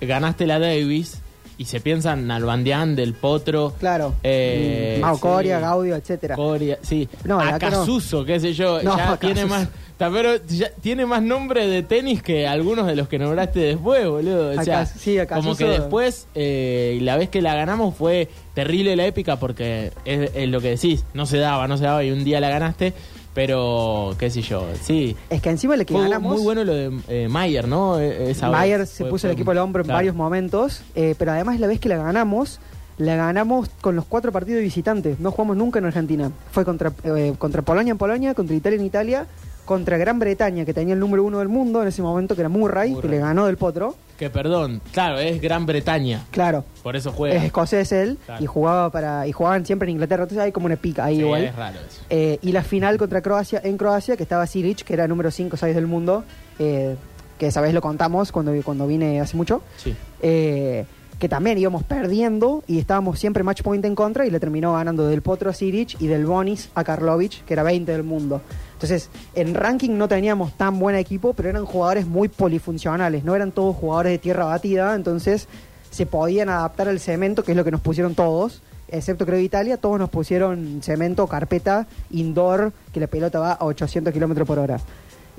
ganaste 0.01 0.45
la 0.45 0.59
Davis 0.59 1.19
y 1.57 1.65
se 1.65 1.81
piensa 1.81 2.13
en 2.13 2.29
Albandián, 2.31 2.95
Del 2.95 3.13
Potro. 3.13 3.73
Claro. 3.79 4.13
Eh, 4.23 4.97
Mau 5.01 5.15
sí. 5.15 5.21
Coria, 5.21 5.59
Gaudio, 5.59 5.95
etcétera. 5.95 6.35
Coria, 6.35 6.77
sí. 6.81 7.07
No, 7.25 7.39
a 7.39 7.59
que 7.59 7.65
no. 7.69 7.79
Casuso, 7.79 8.23
qué 8.23 8.39
sé 8.39 8.53
yo. 8.53 8.81
No, 8.81 8.95
ya 8.97 9.17
tiene 9.19 9.35
Casuso. 9.41 9.47
más. 9.55 9.67
Pero 9.97 10.37
ya 10.47 10.69
tiene 10.81 11.05
más 11.05 11.21
nombre 11.21 11.67
de 11.67 11.83
tenis 11.83 12.23
que 12.23 12.47
algunos 12.47 12.87
de 12.87 12.95
los 12.95 13.09
que 13.09 13.19
nombraste 13.19 13.59
después, 13.59 14.07
boludo. 14.07 14.57
O 14.57 14.63
sea, 14.63 14.85
sí, 14.85 15.17
como 15.27 15.41
Casuso- 15.53 15.57
que 15.57 15.65
después, 15.65 16.27
eh, 16.35 16.97
la 17.01 17.17
vez 17.17 17.27
que 17.27 17.41
la 17.41 17.53
ganamos 17.53 17.93
fue 17.95 18.29
terrible 18.53 18.95
la 18.95 19.05
épica 19.05 19.35
porque 19.37 19.91
es, 20.05 20.31
es 20.33 20.47
lo 20.47 20.61
que 20.61 20.69
decís, 20.69 21.03
no 21.13 21.25
se 21.25 21.37
daba, 21.39 21.67
no 21.67 21.75
se 21.77 21.83
daba 21.83 22.01
y 22.05 22.11
un 22.11 22.23
día 22.23 22.39
la 22.39 22.47
ganaste, 22.47 22.93
pero 23.33 24.15
qué 24.17 24.29
sé 24.29 24.41
yo, 24.41 24.65
sí. 24.81 25.15
Es 25.29 25.41
que 25.41 25.49
encima 25.49 25.75
le 25.77 25.85
que 25.85 25.93
Fue 25.93 26.03
ganamos. 26.03 26.33
muy 26.35 26.43
bueno 26.43 26.63
lo 26.63 26.73
de 26.73 26.91
eh, 27.07 27.27
Mayer, 27.29 27.67
¿no? 27.67 27.99
E- 27.99 28.31
Esa 28.31 28.49
Mayer 28.49 28.79
vez. 28.79 28.89
se 28.89 29.03
Fue- 29.03 29.09
puso 29.11 29.21
fue- 29.21 29.29
el 29.31 29.33
equipo 29.35 29.51
al 29.51 29.59
hombro 29.59 29.81
en 29.81 29.85
claro. 29.85 29.97
varios 29.97 30.15
momentos, 30.15 30.81
eh, 30.95 31.15
pero 31.17 31.31
además 31.31 31.59
la 31.59 31.67
vez 31.67 31.79
que 31.79 31.89
la 31.89 31.97
ganamos, 31.97 32.59
la 32.97 33.15
ganamos 33.15 33.69
con 33.81 33.95
los 33.95 34.05
cuatro 34.05 34.31
partidos 34.31 34.57
de 34.57 34.63
visitantes. 34.63 35.19
No 35.19 35.31
jugamos 35.31 35.55
nunca 35.57 35.79
en 35.79 35.85
Argentina. 35.85 36.31
Fue 36.51 36.65
contra, 36.65 36.91
eh, 37.03 37.33
contra 37.37 37.61
Polonia 37.61 37.91
en 37.91 37.97
Polonia, 37.97 38.33
contra 38.33 38.55
Italia 38.55 38.77
en 38.79 38.85
Italia, 38.85 39.27
contra 39.65 39.97
Gran 39.97 40.19
Bretaña, 40.19 40.65
que 40.65 40.73
tenía 40.73 40.95
el 40.95 40.99
número 40.99 41.23
uno 41.23 41.39
del 41.39 41.47
mundo 41.47 41.81
en 41.81 41.87
ese 41.87 42.01
momento, 42.01 42.35
que 42.35 42.41
era 42.41 42.49
Murray, 42.49 42.89
Murray. 42.91 43.01
que 43.01 43.07
le 43.15 43.19
ganó 43.21 43.45
del 43.45 43.55
potro. 43.57 43.95
Que 44.19 44.29
perdón, 44.29 44.81
claro, 44.91 45.17
es 45.17 45.39
Gran 45.41 45.65
Bretaña, 45.65 46.25
Claro, 46.29 46.65
por 46.83 46.95
eso 46.97 47.11
juega. 47.13 47.35
es 47.37 47.43
escocés 47.45 47.91
él, 47.93 48.17
Claro. 48.25 48.43
y 48.43 48.45
jugaba 48.47 48.91
para 48.91 49.25
y 49.25 49.31
jugaban 49.31 49.65
siempre 49.65 49.87
en 49.87 49.93
Inglaterra. 49.93 50.23
Entonces 50.23 50.43
hay 50.43 50.51
como 50.51 50.65
una 50.65 50.75
pica 50.75 51.05
ahí 51.05 51.15
Sí, 51.15 51.21
igual. 51.21 51.43
Es 51.45 51.55
raro 51.55 51.79
eso. 51.79 52.01
Eh, 52.09 52.37
y 52.41 52.51
la 52.51 52.61
final 52.61 52.97
contra 52.97 53.21
Croacia, 53.21 53.61
en 53.63 53.77
Croacia, 53.77 54.17
que 54.17 54.23
estaba 54.23 54.45
Siric, 54.45 54.83
que 54.83 54.93
era 54.93 55.07
número 55.07 55.31
5 55.31 55.55
o 55.55 55.57
6 55.57 55.73
del 55.73 55.87
mundo, 55.87 56.25
eh, 56.59 56.95
que 57.37 57.49
vez 57.61 57.73
lo 57.73 57.79
contamos 57.81 58.33
cuando, 58.33 58.51
cuando 58.63 58.85
vine 58.85 59.21
hace 59.21 59.37
mucho. 59.37 59.61
Sí. 59.77 59.95
eh, 60.21 60.85
que 61.17 61.27
también 61.27 61.57
íbamos 61.57 61.83
perdiendo 61.83 62.63
y 62.65 62.79
estábamos 62.79 63.19
siempre 63.19 63.43
match 63.43 63.61
point 63.61 63.83
en 63.83 63.93
contra 63.93 64.25
y 64.25 64.29
le 64.29 64.39
terminó 64.39 64.73
ganando 64.75 65.05
del 65.05 65.21
Potro 65.21 65.49
a 65.49 65.53
Siric 65.53 65.99
y 65.99 66.07
del 66.07 66.25
Bonis 66.25 66.69
a 66.75 66.85
Karlovic, 66.85 67.43
que 67.43 67.53
era 67.53 67.63
20 67.63 67.91
del 67.91 68.03
mundo. 68.03 68.41
Entonces, 68.79 69.09
en 69.35 69.55
ranking 69.55 69.97
no 69.97 70.07
teníamos 70.07 70.53
tan 70.53 70.79
buen 70.79 70.95
equipo, 70.95 71.33
pero 71.33 71.49
eran 71.49 71.65
jugadores 71.65 72.07
muy 72.07 72.29
polifuncionales, 72.29 73.25
no 73.25 73.35
eran 73.35 73.51
todos 73.51 73.75
jugadores 73.75 74.13
de 74.13 74.19
tierra 74.19 74.45
batida, 74.45 74.95
entonces 74.95 75.49
se 75.91 76.05
podían 76.05 76.47
adaptar 76.47 76.87
al 76.87 77.01
cemento, 77.01 77.43
que 77.43 77.51
es 77.51 77.57
lo 77.57 77.65
que 77.65 77.71
nos 77.71 77.81
pusieron 77.81 78.15
todos, 78.15 78.61
excepto 78.87 79.25
creo 79.25 79.37
Italia, 79.37 79.75
todos 79.75 79.99
nos 79.99 80.09
pusieron 80.09 80.79
cemento, 80.81 81.27
carpeta, 81.27 81.87
indoor, 82.11 82.71
que 82.93 83.01
la 83.01 83.07
pelota 83.07 83.39
va 83.39 83.51
a 83.51 83.65
800 83.65 84.13
kilómetros 84.13 84.47
por 84.47 84.59
hora. 84.59 84.79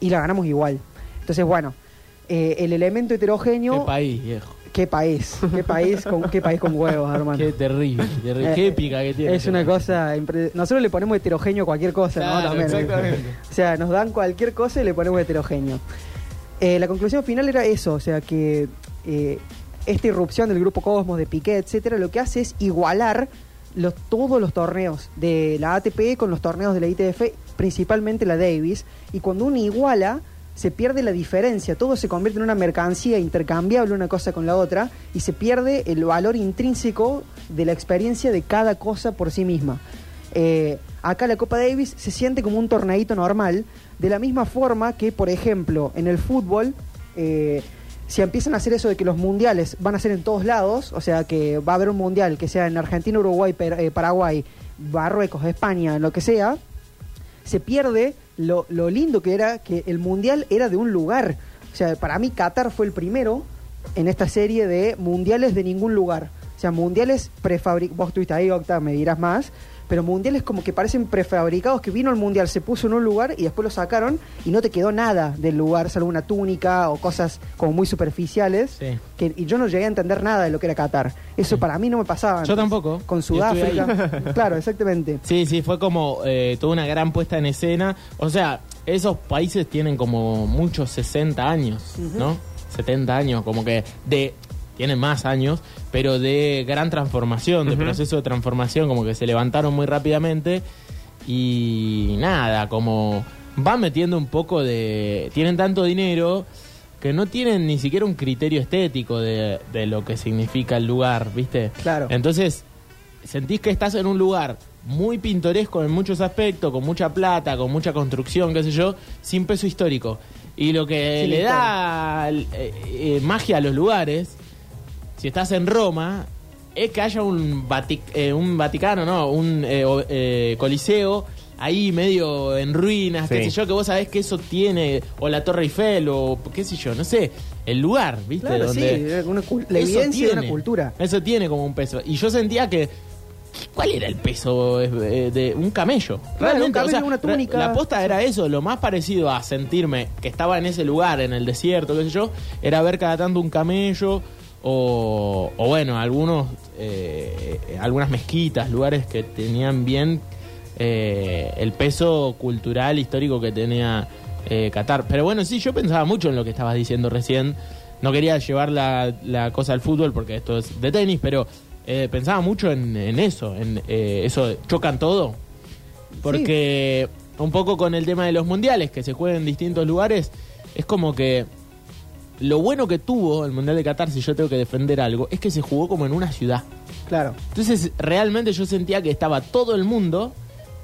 Y 0.00 0.10
la 0.10 0.20
ganamos 0.20 0.44
igual. 0.44 0.78
Entonces, 1.20 1.46
bueno, 1.46 1.72
eh, 2.28 2.56
el 2.58 2.74
elemento 2.74 3.14
heterogéneo... 3.14 3.86
País, 3.86 4.22
viejo. 4.22 4.54
Qué 4.72 4.86
país, 4.86 5.36
qué 5.54 5.64
país 5.64 6.04
con 6.04 6.22
qué 6.30 6.40
país 6.40 6.60
con 6.60 6.74
huevos, 6.76 7.10
hermano. 7.14 7.36
Qué 7.38 7.52
terrible, 7.52 8.04
terrible. 8.22 8.52
Eh, 8.52 8.54
qué 8.54 8.66
épica 8.68 9.02
que 9.02 9.14
tiene. 9.14 9.34
Es 9.34 9.46
una 9.46 9.64
cosa 9.64 10.16
impre- 10.16 10.52
nosotros 10.54 10.80
le 10.80 10.90
ponemos 10.90 11.16
heterogéneo 11.16 11.64
a 11.64 11.66
cualquier 11.66 11.92
cosa, 11.92 12.20
Claro, 12.20 12.36
¿no? 12.40 12.44
También. 12.50 12.66
exactamente. 12.66 13.24
O 13.50 13.54
sea, 13.54 13.76
nos 13.76 13.90
dan 13.90 14.10
cualquier 14.12 14.54
cosa 14.54 14.80
y 14.80 14.84
le 14.84 14.94
ponemos 14.94 15.20
heterogéneo. 15.20 15.80
Eh, 16.60 16.78
la 16.78 16.86
conclusión 16.86 17.24
final 17.24 17.48
era 17.48 17.64
eso, 17.64 17.94
o 17.94 18.00
sea 18.00 18.20
que 18.20 18.68
eh, 19.06 19.38
esta 19.86 20.06
irrupción 20.06 20.48
del 20.50 20.60
grupo 20.60 20.82
Cosmos, 20.82 21.18
de 21.18 21.26
Piqué, 21.26 21.56
etcétera, 21.56 21.98
lo 21.98 22.10
que 22.10 22.20
hace 22.20 22.40
es 22.40 22.54
igualar 22.60 23.28
los, 23.74 23.94
todos 24.08 24.40
los 24.40 24.52
torneos 24.52 25.10
de 25.16 25.56
la 25.58 25.74
ATP 25.74 26.16
con 26.16 26.30
los 26.30 26.40
torneos 26.40 26.74
de 26.74 26.80
la 26.80 26.86
ITF, 26.86 27.22
principalmente 27.56 28.26
la 28.26 28.36
Davis, 28.36 28.84
y 29.12 29.20
cuando 29.20 29.46
uno 29.46 29.56
iguala 29.56 30.20
se 30.54 30.70
pierde 30.70 31.02
la 31.02 31.12
diferencia, 31.12 31.74
todo 31.74 31.96
se 31.96 32.08
convierte 32.08 32.38
en 32.38 32.44
una 32.44 32.54
mercancía 32.54 33.18
intercambiable 33.18 33.94
una 33.94 34.08
cosa 34.08 34.32
con 34.32 34.46
la 34.46 34.56
otra 34.56 34.90
y 35.14 35.20
se 35.20 35.32
pierde 35.32 35.84
el 35.86 36.04
valor 36.04 36.36
intrínseco 36.36 37.22
de 37.48 37.64
la 37.64 37.72
experiencia 37.72 38.30
de 38.30 38.42
cada 38.42 38.74
cosa 38.74 39.12
por 39.12 39.30
sí 39.30 39.44
misma. 39.44 39.78
Eh, 40.32 40.78
acá 41.02 41.26
la 41.26 41.36
Copa 41.36 41.58
Davis 41.58 41.94
se 41.96 42.10
siente 42.10 42.42
como 42.42 42.58
un 42.58 42.68
torneito 42.68 43.14
normal, 43.14 43.64
de 43.98 44.08
la 44.08 44.18
misma 44.18 44.44
forma 44.44 44.92
que, 44.94 45.12
por 45.12 45.28
ejemplo, 45.28 45.92
en 45.94 46.06
el 46.06 46.18
fútbol 46.18 46.74
eh, 47.16 47.62
si 48.10 48.22
empiezan 48.22 48.54
a 48.54 48.56
hacer 48.56 48.72
eso 48.72 48.88
de 48.88 48.96
que 48.96 49.04
los 49.04 49.16
mundiales 49.16 49.76
van 49.78 49.94
a 49.94 50.00
ser 50.00 50.10
en 50.10 50.24
todos 50.24 50.44
lados, 50.44 50.92
o 50.92 51.00
sea 51.00 51.22
que 51.24 51.60
va 51.60 51.74
a 51.74 51.76
haber 51.76 51.90
un 51.90 51.96
mundial 51.96 52.38
que 52.38 52.48
sea 52.48 52.66
en 52.66 52.76
Argentina, 52.76 53.20
Uruguay, 53.20 53.54
eh, 53.56 53.90
Paraguay, 53.94 54.44
Marruecos, 54.78 55.44
España, 55.44 55.96
lo 56.00 56.12
que 56.12 56.20
sea, 56.20 56.56
se 57.50 57.58
pierde 57.58 58.14
lo, 58.36 58.64
lo 58.68 58.90
lindo 58.90 59.22
que 59.22 59.34
era 59.34 59.58
que 59.58 59.82
el 59.88 59.98
mundial 59.98 60.46
era 60.50 60.68
de 60.68 60.76
un 60.76 60.92
lugar. 60.92 61.36
O 61.72 61.76
sea, 61.76 61.96
para 61.96 62.16
mí 62.20 62.30
Qatar 62.30 62.70
fue 62.70 62.86
el 62.86 62.92
primero 62.92 63.42
en 63.96 64.06
esta 64.06 64.28
serie 64.28 64.68
de 64.68 64.94
mundiales 64.96 65.52
de 65.52 65.64
ningún 65.64 65.92
lugar. 65.96 66.30
O 66.56 66.60
sea, 66.60 66.70
mundiales 66.70 67.32
prefabricados. 67.42 67.96
Vos 67.96 68.08
estuviste 68.08 68.34
ahí, 68.34 68.52
Octa, 68.52 68.78
me 68.78 68.92
dirás 68.92 69.18
más. 69.18 69.50
Pero 69.90 70.04
mundiales 70.04 70.44
como 70.44 70.62
que 70.62 70.72
parecen 70.72 71.06
prefabricados, 71.06 71.80
que 71.80 71.90
vino 71.90 72.10
el 72.10 72.16
mundial, 72.16 72.46
se 72.46 72.60
puso 72.60 72.86
en 72.86 72.92
un 72.92 73.02
lugar 73.02 73.34
y 73.36 73.42
después 73.42 73.64
lo 73.64 73.70
sacaron 73.70 74.20
y 74.44 74.50
no 74.50 74.62
te 74.62 74.70
quedó 74.70 74.92
nada 74.92 75.34
del 75.36 75.56
lugar, 75.56 75.90
salvo 75.90 76.08
una 76.08 76.22
túnica 76.22 76.90
o 76.90 76.96
cosas 76.96 77.40
como 77.56 77.72
muy 77.72 77.88
superficiales. 77.88 78.76
Sí. 78.78 78.96
Que, 79.16 79.34
y 79.36 79.46
yo 79.46 79.58
no 79.58 79.66
llegué 79.66 79.86
a 79.86 79.88
entender 79.88 80.22
nada 80.22 80.44
de 80.44 80.50
lo 80.50 80.60
que 80.60 80.66
era 80.66 80.76
Qatar. 80.76 81.12
Eso 81.36 81.58
para 81.58 81.76
mí 81.80 81.90
no 81.90 81.98
me 81.98 82.04
pasaba. 82.04 82.44
Yo 82.44 82.54
tampoco. 82.54 83.02
Con 83.04 83.20
Sudáfrica. 83.20 84.30
claro, 84.32 84.56
exactamente. 84.56 85.18
Sí, 85.24 85.44
sí, 85.44 85.60
fue 85.60 85.80
como 85.80 86.20
eh, 86.24 86.56
toda 86.60 86.74
una 86.74 86.86
gran 86.86 87.10
puesta 87.10 87.36
en 87.36 87.46
escena. 87.46 87.96
O 88.18 88.30
sea, 88.30 88.60
esos 88.86 89.16
países 89.16 89.68
tienen 89.68 89.96
como 89.96 90.46
muchos 90.46 90.88
60 90.90 91.50
años, 91.50 91.96
¿no? 92.16 92.36
70 92.76 93.16
años, 93.16 93.42
como 93.42 93.64
que 93.64 93.82
de... 94.06 94.34
Tienen 94.80 94.98
más 94.98 95.26
años, 95.26 95.60
pero 95.92 96.18
de 96.18 96.64
gran 96.66 96.88
transformación, 96.88 97.68
de 97.68 97.76
proceso 97.76 98.16
de 98.16 98.22
transformación, 98.22 98.88
como 98.88 99.04
que 99.04 99.14
se 99.14 99.26
levantaron 99.26 99.74
muy 99.74 99.84
rápidamente 99.84 100.62
y 101.26 102.14
nada, 102.18 102.66
como 102.70 103.22
van 103.56 103.80
metiendo 103.80 104.16
un 104.16 104.24
poco 104.24 104.62
de... 104.62 105.30
Tienen 105.34 105.58
tanto 105.58 105.84
dinero 105.84 106.46
que 106.98 107.12
no 107.12 107.26
tienen 107.26 107.66
ni 107.66 107.78
siquiera 107.78 108.06
un 108.06 108.14
criterio 108.14 108.58
estético 108.58 109.18
de, 109.18 109.58
de 109.70 109.84
lo 109.84 110.02
que 110.02 110.16
significa 110.16 110.78
el 110.78 110.86
lugar, 110.86 111.28
¿viste? 111.34 111.72
Claro. 111.82 112.06
Entonces, 112.08 112.64
sentís 113.22 113.60
que 113.60 113.68
estás 113.68 113.94
en 113.96 114.06
un 114.06 114.16
lugar 114.16 114.56
muy 114.86 115.18
pintoresco 115.18 115.84
en 115.84 115.90
muchos 115.90 116.22
aspectos, 116.22 116.72
con 116.72 116.84
mucha 116.84 117.12
plata, 117.12 117.54
con 117.58 117.70
mucha 117.70 117.92
construcción, 117.92 118.54
qué 118.54 118.62
sé 118.62 118.70
yo, 118.70 118.94
sin 119.20 119.44
peso 119.44 119.66
histórico. 119.66 120.18
Y 120.56 120.72
lo 120.72 120.86
que 120.86 121.26
le 121.28 121.42
da 121.42 122.30
eh, 122.30 122.46
eh, 122.54 123.20
magia 123.22 123.58
a 123.58 123.60
los 123.60 123.74
lugares, 123.74 124.38
si 125.20 125.28
estás 125.28 125.52
en 125.52 125.66
Roma, 125.66 126.26
es 126.74 126.90
que 126.90 127.00
haya 127.00 127.22
un, 127.22 127.66
eh, 128.14 128.32
un 128.32 128.56
Vaticano, 128.56 129.04
¿no? 129.04 129.28
Un 129.30 129.64
eh, 129.64 129.84
o- 129.84 130.02
eh, 130.08 130.54
Coliseo 130.58 131.26
ahí 131.58 131.92
medio 131.92 132.56
en 132.56 132.72
ruinas, 132.72 133.28
qué 133.28 133.44
Sí. 133.44 133.50
sé 133.50 133.56
yo, 133.56 133.66
que 133.66 133.72
vos 133.74 133.86
sabés 133.86 134.08
que 134.08 134.20
eso 134.20 134.38
tiene, 134.38 135.02
o 135.18 135.28
la 135.28 135.44
Torre 135.44 135.64
Eiffel, 135.64 136.08
o 136.08 136.38
qué 136.54 136.64
sé 136.64 136.74
yo, 136.76 136.94
no 136.94 137.04
sé, 137.04 137.30
el 137.66 137.80
lugar, 137.80 138.16
¿viste? 138.26 138.46
Claro, 138.46 138.72
sí, 138.72 138.80
una 139.26 139.42
la 139.68 139.78
evidencia 139.78 140.28
de 140.28 140.32
una 140.32 140.48
cultura. 140.48 140.94
Eso 140.98 141.22
tiene 141.22 141.48
como 141.50 141.66
un 141.66 141.74
peso. 141.74 142.00
Y 142.04 142.16
yo 142.16 142.30
sentía 142.30 142.70
que. 142.70 142.88
¿Cuál 143.74 143.90
era 143.90 144.06
el 144.06 144.14
peso 144.14 144.80
eh, 144.80 145.30
de 145.34 145.54
un 145.56 145.70
camello? 145.72 146.20
Claro, 146.38 146.64
un 146.64 146.70
camello, 146.72 146.96
o 146.96 147.00
sea, 147.00 147.04
una 147.04 147.18
túnica. 147.18 147.58
La 147.58 147.72
posta 147.72 148.02
era 148.04 148.22
eso, 148.22 148.48
lo 148.48 148.62
más 148.62 148.78
parecido 148.78 149.28
a 149.28 149.42
sentirme 149.42 150.08
que 150.22 150.28
estaba 150.28 150.56
en 150.56 150.66
ese 150.66 150.84
lugar, 150.84 151.20
en 151.20 151.32
el 151.32 151.44
desierto, 151.44 151.94
qué 151.96 152.04
sé 152.04 152.10
yo, 152.10 152.30
era 152.62 152.80
ver 152.80 152.98
cada 152.98 153.16
tanto 153.16 153.40
un 153.40 153.50
camello 153.50 154.22
o, 154.62 155.52
o 155.56 155.68
bueno, 155.68 155.98
algunos, 155.98 156.48
eh, 156.78 157.58
algunas 157.80 158.10
mezquitas, 158.10 158.70
lugares 158.70 159.06
que 159.06 159.22
tenían 159.22 159.84
bien 159.84 160.20
eh, 160.78 161.52
el 161.56 161.72
peso 161.72 162.34
cultural, 162.38 162.98
histórico 162.98 163.40
que 163.40 163.52
tenía 163.52 164.08
eh, 164.48 164.70
Qatar. 164.72 165.06
Pero 165.08 165.24
bueno, 165.24 165.44
sí, 165.44 165.58
yo 165.58 165.72
pensaba 165.72 166.04
mucho 166.04 166.28
en 166.28 166.36
lo 166.36 166.44
que 166.44 166.50
estabas 166.50 166.74
diciendo 166.74 167.10
recién. 167.10 167.54
No 168.02 168.12
quería 168.12 168.38
llevar 168.38 168.70
la, 168.70 169.14
la 169.22 169.52
cosa 169.52 169.74
al 169.74 169.80
fútbol 169.80 170.12
porque 170.12 170.36
esto 170.36 170.58
es 170.58 170.80
de 170.80 170.90
tenis, 170.90 171.18
pero 171.20 171.46
eh, 171.86 172.08
pensaba 172.10 172.40
mucho 172.40 172.70
en, 172.70 172.96
en 172.96 173.18
eso, 173.18 173.56
en 173.56 173.82
eh, 173.88 174.22
eso, 174.24 174.56
chocan 174.66 174.98
todo. 174.98 175.34
Porque 176.22 177.08
un 177.38 177.50
poco 177.50 177.76
con 177.76 177.94
el 177.94 178.04
tema 178.06 178.26
de 178.26 178.32
los 178.32 178.46
mundiales, 178.46 178.90
que 178.90 179.02
se 179.02 179.12
juegan 179.12 179.38
en 179.38 179.46
distintos 179.46 179.86
lugares, 179.86 180.30
es 180.74 180.86
como 180.86 181.14
que 181.14 181.46
lo 182.40 182.60
bueno 182.60 182.88
que 182.88 182.98
tuvo 182.98 183.44
el 183.44 183.52
Mundial 183.52 183.76
de 183.76 183.84
Qatar, 183.84 184.10
si 184.10 184.20
yo 184.20 184.34
tengo 184.34 184.48
que 184.48 184.56
defender 184.56 185.00
algo, 185.00 185.28
es 185.30 185.40
que 185.40 185.50
se 185.50 185.60
jugó 185.60 185.88
como 185.88 186.06
en 186.06 186.12
una 186.12 186.32
ciudad. 186.32 186.64
Claro. 187.08 187.34
Entonces, 187.48 187.92
realmente 187.98 188.52
yo 188.52 188.66
sentía 188.66 189.02
que 189.02 189.10
estaba 189.10 189.40
todo 189.40 189.74
el 189.74 189.84
mundo 189.84 190.32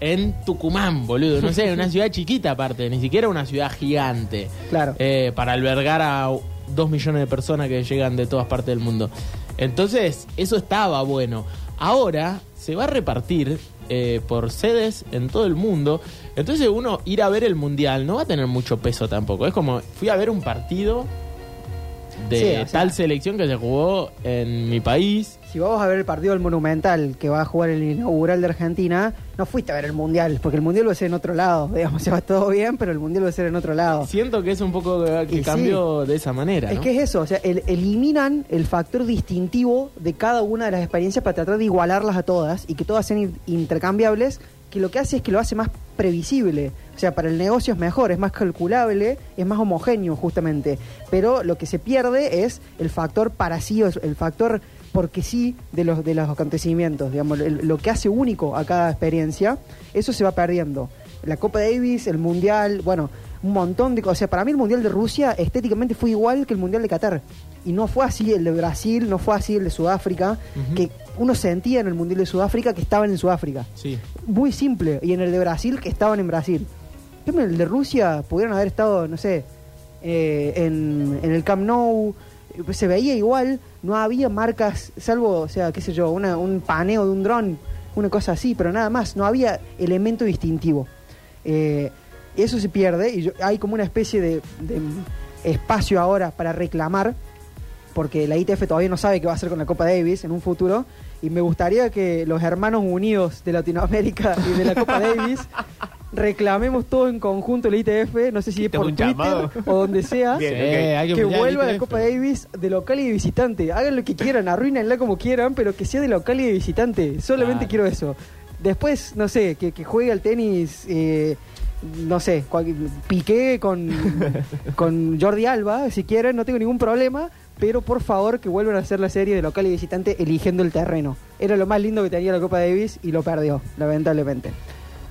en 0.01 0.35
Tucumán, 0.45 1.07
boludo. 1.07 1.41
No 1.41 1.53
sé, 1.53 1.73
una 1.73 1.89
ciudad 1.89 2.11
chiquita 2.11 2.53
aparte, 2.53 2.89
ni 2.91 3.01
siquiera 3.01 3.29
una 3.29 3.47
ciudad 3.47 3.73
gigante. 3.73 4.49
Claro. 4.69 4.95
Eh, 4.99 5.33
para 5.35 5.53
albergar 5.53 6.03
a 6.03 6.31
dos 6.75 6.91
millones 6.91 7.21
de 7.21 7.27
personas 7.27 7.69
que 7.69 7.83
llegan 7.83 8.17
de 8.17 8.27
todas 8.27 8.47
partes 8.47 8.67
del 8.67 8.81
mundo. 8.81 9.11
Entonces, 9.59 10.27
eso 10.37 10.57
estaba 10.57 11.03
bueno. 11.03 11.47
Ahora 11.79 12.41
se 12.55 12.75
va 12.75 12.85
a 12.85 12.89
repartir 12.89 13.59
eh, 13.89 14.21
por 14.27 14.51
sedes 14.51 15.05
en 15.13 15.29
todo 15.29 15.47
el 15.47 15.55
mundo. 15.55 16.01
Entonces, 16.35 16.69
uno 16.69 17.01
ir 17.05 17.23
a 17.23 17.29
ver 17.29 17.45
el 17.45 17.55
mundial 17.55 18.07
no 18.07 18.17
va 18.17 18.23
a 18.23 18.27
tener 18.27 18.47
mucho 18.47 18.79
peso 18.79 19.09
tampoco. 19.09 19.47
Es 19.47 19.55
como, 19.55 19.81
fui 19.81 20.09
a 20.09 20.17
ver 20.17 20.29
un 20.29 20.43
partido 20.43 21.07
de 22.31 22.39
Sí, 22.39 22.45
o 22.45 22.49
sea- 22.49 22.67
tal 22.67 22.93
selección 22.93 23.37
que 23.37 23.47
se 23.47 23.57
jugó 23.57 24.11
en 24.25 24.69
mi 24.71 24.81
país. 24.81 25.39
Si 25.53 25.59
vamos 25.59 25.81
a 25.81 25.87
ver 25.87 25.99
el 25.99 26.05
partido 26.05 26.33
del 26.33 26.41
Monumental 26.43 27.17
que 27.19 27.29
va 27.29 27.41
a 27.43 27.45
jugar 27.45 27.71
el 27.71 27.83
inaugural 27.83 28.41
de 28.41 28.47
Argentina, 28.49 29.15
no 29.39 29.47
fuiste 29.47 29.73
a 29.73 29.77
ver 29.77 29.85
el 29.87 29.93
Mundial, 29.93 30.39
porque 30.43 30.57
el 30.57 30.63
Mundial 30.63 30.89
va 30.89 30.93
a 30.93 30.95
ser 30.95 31.07
en 31.07 31.15
otro 31.15 31.35
lado. 31.35 31.69
Digamos, 31.75 32.03
se 32.03 32.11
va 32.11 32.21
todo 32.21 32.49
bien, 32.49 32.77
pero 32.77 32.93
el 32.93 32.99
Mundial 32.99 33.25
va 33.25 33.29
a 33.29 33.33
ser 33.33 33.47
en 33.47 33.57
otro 33.57 33.75
lado. 33.75 34.07
Siento 34.07 34.43
que 34.43 34.51
es 34.51 34.61
un 34.61 34.73
poco 34.73 35.05
que, 35.05 35.27
que 35.29 35.37
sí. 35.37 35.43
cambió 35.43 36.05
de 36.05 36.17
esa 36.17 36.33
manera. 36.33 36.73
Es 36.73 36.81
que 36.81 36.97
es 36.97 37.03
eso, 37.05 37.21
o 37.21 37.27
sea, 37.27 37.39
el- 37.45 37.63
eliminan 37.67 38.45
el 38.49 38.67
factor 38.67 39.07
distintivo 39.07 39.91
de 40.01 40.13
cada 40.15 40.43
una 40.43 40.67
de 40.67 40.73
las 40.73 40.81
experiencias 40.83 41.23
para 41.25 41.35
tratar 41.35 41.59
de 41.59 41.65
igualarlas 41.65 42.17
a 42.17 42.23
todas 42.23 42.65
y 42.69 42.75
que 42.75 42.85
todas 42.85 43.07
sean 43.07 43.21
in- 43.21 43.37
intercambiables, 43.47 44.41
que 44.71 44.81
lo 44.81 44.91
que 44.91 44.99
hace 44.99 45.17
es 45.17 45.23
que 45.23 45.31
lo 45.33 45.39
hace 45.39 45.55
más 45.55 45.69
previsible. 45.97 46.73
O 46.97 46.99
sea, 46.99 47.15
para 47.15 47.29
el 47.29 47.37
negocio 47.37 47.75
es 47.75 47.79
mejor, 47.79 48.11
es 48.11 48.19
más 48.19 48.33
calculable, 48.33 49.19
es 49.37 49.47
más 49.47 49.59
homogéneo 49.59 50.17
justamente. 50.17 50.79
Pero 51.11 51.43
lo 51.45 51.59
que 51.59 51.67
se 51.67 51.79
pierde 51.79 52.45
es 52.45 52.61
el 52.79 52.89
factor 52.91 53.31
para 53.31 53.61
sí, 53.61 53.83
el 53.83 54.17
factor 54.17 54.61
porque 54.93 55.23
sí 55.23 55.55
de 55.73 55.85
los, 55.85 56.03
de 56.05 56.15
los 56.15 56.29
acontecimientos, 56.29 57.13
digamos, 57.13 57.39
el- 57.41 57.67
lo 57.69 57.77
que 57.77 57.91
hace 57.91 58.09
único 58.09 58.57
a 58.57 58.65
cada 58.65 58.89
experiencia, 58.91 59.59
eso 59.93 60.13
se 60.15 60.25
va 60.25 60.31
perdiendo. 60.33 60.89
La 61.25 61.37
Copa 61.37 61.61
Davis, 61.61 62.07
el 62.07 62.17
Mundial, 62.19 62.81
bueno, 62.83 63.11
un 63.43 63.53
montón 63.53 63.95
de 63.95 64.01
cosas. 64.01 64.17
O 64.17 64.21
sea, 64.21 64.31
para 64.31 64.45
mí 64.45 64.53
el 64.53 64.57
Mundial 64.57 64.83
de 64.83 64.89
Rusia 64.89 65.33
estéticamente 65.33 65.95
fue 65.95 66.11
igual 66.11 66.47
que 66.47 66.55
el 66.55 66.61
Mundial 66.61 66.81
de 66.83 66.89
Qatar. 66.89 67.21
Y 67.67 67.73
no 67.73 67.89
fue 67.89 68.05
así 68.07 68.33
el 68.33 68.45
de 68.45 68.53
Brasil, 68.53 69.11
no 69.11 69.19
fue 69.19 69.35
así 69.35 69.57
el 69.57 69.65
de 69.65 69.71
Sudáfrica, 69.71 70.39
que 70.75 70.89
uno 71.19 71.35
sentía 71.35 71.81
en 71.81 71.89
el 71.89 71.95
Mundial 71.95 72.21
de 72.21 72.27
Sudáfrica 72.27 72.73
que 72.75 72.81
estaban 72.81 73.11
en 73.11 73.19
Sudáfrica. 73.19 73.67
Sí. 73.75 73.99
Muy 74.27 74.53
simple. 74.53 75.01
Y 75.03 75.13
en 75.13 75.21
el 75.21 75.33
de 75.33 75.39
Brasil 75.41 75.81
que 75.81 75.89
estaban 75.89 76.21
en 76.21 76.27
Brasil. 76.29 76.67
El 77.27 77.59
de 77.59 77.65
Rusia 77.65 78.23
pudieron 78.29 78.55
haber 78.55 78.69
estado, 78.69 79.09
no 79.09 79.17
sé, 79.17 79.45
eh, 80.03 80.53
en, 80.57 81.19
en 81.23 81.33
el 81.33 81.43
Camp 81.45 81.63
Nou. 81.65 82.15
eh, 82.55 82.73
Se 82.73 82.87
veía 82.87 83.15
igual, 83.15 83.61
no 83.83 83.97
había 83.97 84.29
marcas, 84.29 84.93
salvo, 84.97 85.41
o 85.41 85.49
sea, 85.49 85.73
qué 85.73 85.81
sé 85.81 85.93
yo, 85.93 86.11
una- 86.11 86.37
un 86.39 86.61
paneo 86.61 87.05
de 87.05 87.11
un 87.11 87.23
dron, 87.23 87.59
una 87.97 88.09
cosa 88.11 88.33
así, 88.33 88.55
pero 88.55 88.73
nada 88.73 88.91
más, 88.91 89.17
no 89.17 89.25
había 89.27 89.61
elemento 89.79 90.25
distintivo. 90.25 90.87
Eh, 91.45 91.91
eso 92.37 92.59
se 92.61 92.69
pierde 92.69 93.11
y 93.15 93.23
yo- 93.23 93.33
hay 93.43 93.59
como 93.59 93.75
una 93.75 93.83
especie 93.85 94.21
de, 94.21 94.41
de 94.61 94.81
espacio 95.45 96.01
ahora 96.01 96.31
para 96.31 96.53
reclamar, 96.53 97.15
porque 97.95 98.29
la 98.29 98.37
ITF 98.37 98.67
todavía 98.69 98.89
no 98.91 98.97
sabe 98.99 99.21
qué 99.21 99.27
va 99.27 99.33
a 99.33 99.37
hacer 99.37 99.49
con 99.49 99.59
la 99.59 99.67
Copa 99.67 99.85
Davis 99.87 100.25
en 100.25 100.31
un 100.31 100.41
futuro, 100.41 100.85
y 101.23 101.31
me 101.31 101.41
gustaría 101.41 101.89
que 101.91 102.25
los 102.27 102.43
hermanos 102.43 102.83
unidos 102.85 103.43
de 103.45 103.53
Latinoamérica 103.53 104.37
y 104.49 104.59
de 104.59 104.65
la 104.65 104.75
Copa 104.75 105.01
Davis 105.01 105.41
reclamemos 106.13 106.87
todo 106.87 107.09
en 107.09 107.19
conjunto 107.21 107.69
la 107.71 107.77
ITF, 107.79 108.33
no 108.33 108.41
sé 108.43 108.53
si 108.53 108.65
es 108.67 108.71
por 108.71 108.81
un 108.87 108.95
Twitter 108.97 109.09
llamado. 109.09 109.51
o 109.67 109.75
donde 109.81 110.03
sea. 110.03 110.37
Bien, 110.39 111.15
que, 111.15 111.25
vuelva 111.25 111.65
la 111.65 111.73
ITF. 111.73 111.79
Copa 111.81 111.99
Davis 112.01 112.49
de 112.59 112.71
local 112.71 113.01
y 113.01 113.07
de 113.07 113.13
visitante. 113.13 113.73
Hagan 113.73 113.97
lo 113.97 114.05
que 114.05 114.15
quieran, 114.17 114.49
arruínenla 114.49 114.99
como 114.99 115.17
quieran, 115.19 115.55
pero 115.55 115.75
que 115.75 115.85
sea 115.85 116.01
de 116.01 116.09
local 116.09 116.41
y 116.41 116.47
de 116.47 116.53
visitante. 116.53 117.21
Solamente 117.21 117.67
Claro. 117.67 117.69
quiero 117.71 117.87
eso. 117.87 118.17
Después, 118.63 119.15
no 119.17 119.29
sé, 119.29 119.57
que, 119.57 119.73
que 119.73 119.85
juegue 119.85 120.11
al 120.13 120.21
tenis, 120.23 120.87
eh, 120.89 121.37
no 122.07 122.21
sé, 122.21 122.45
cual- 122.49 122.75
Piqué 123.07 123.59
con, 123.61 123.91
con 124.75 125.21
Jordi 125.21 125.45
Alba, 125.47 125.91
si 125.91 126.05
quieren, 126.05 126.37
no 126.37 126.45
tengo 126.45 126.59
ningún 126.59 126.79
problema. 126.79 127.31
Pero 127.59 127.81
por 127.81 128.03
favor 128.03 128.39
que 128.39 128.51
vuelvan 128.51 128.77
a 128.77 128.81
hacer 128.81 129.01
la 129.01 129.09
serie 129.09 129.35
de 129.35 129.41
local 129.41 129.67
y 129.67 129.71
visitante 129.71 130.17
eligiendo 130.23 130.63
el 130.63 130.73
terreno. 130.73 131.17
Era 131.39 131.57
lo 131.57 131.67
más 131.67 131.81
lindo 131.81 132.03
que 132.03 132.11
tenía 132.11 132.31
la 132.33 132.41
Copa 132.41 132.61
Davis 132.61 132.99
y 133.03 133.13
lo 133.13 133.23
perdió, 133.23 133.63
lamentablemente. 133.79 134.51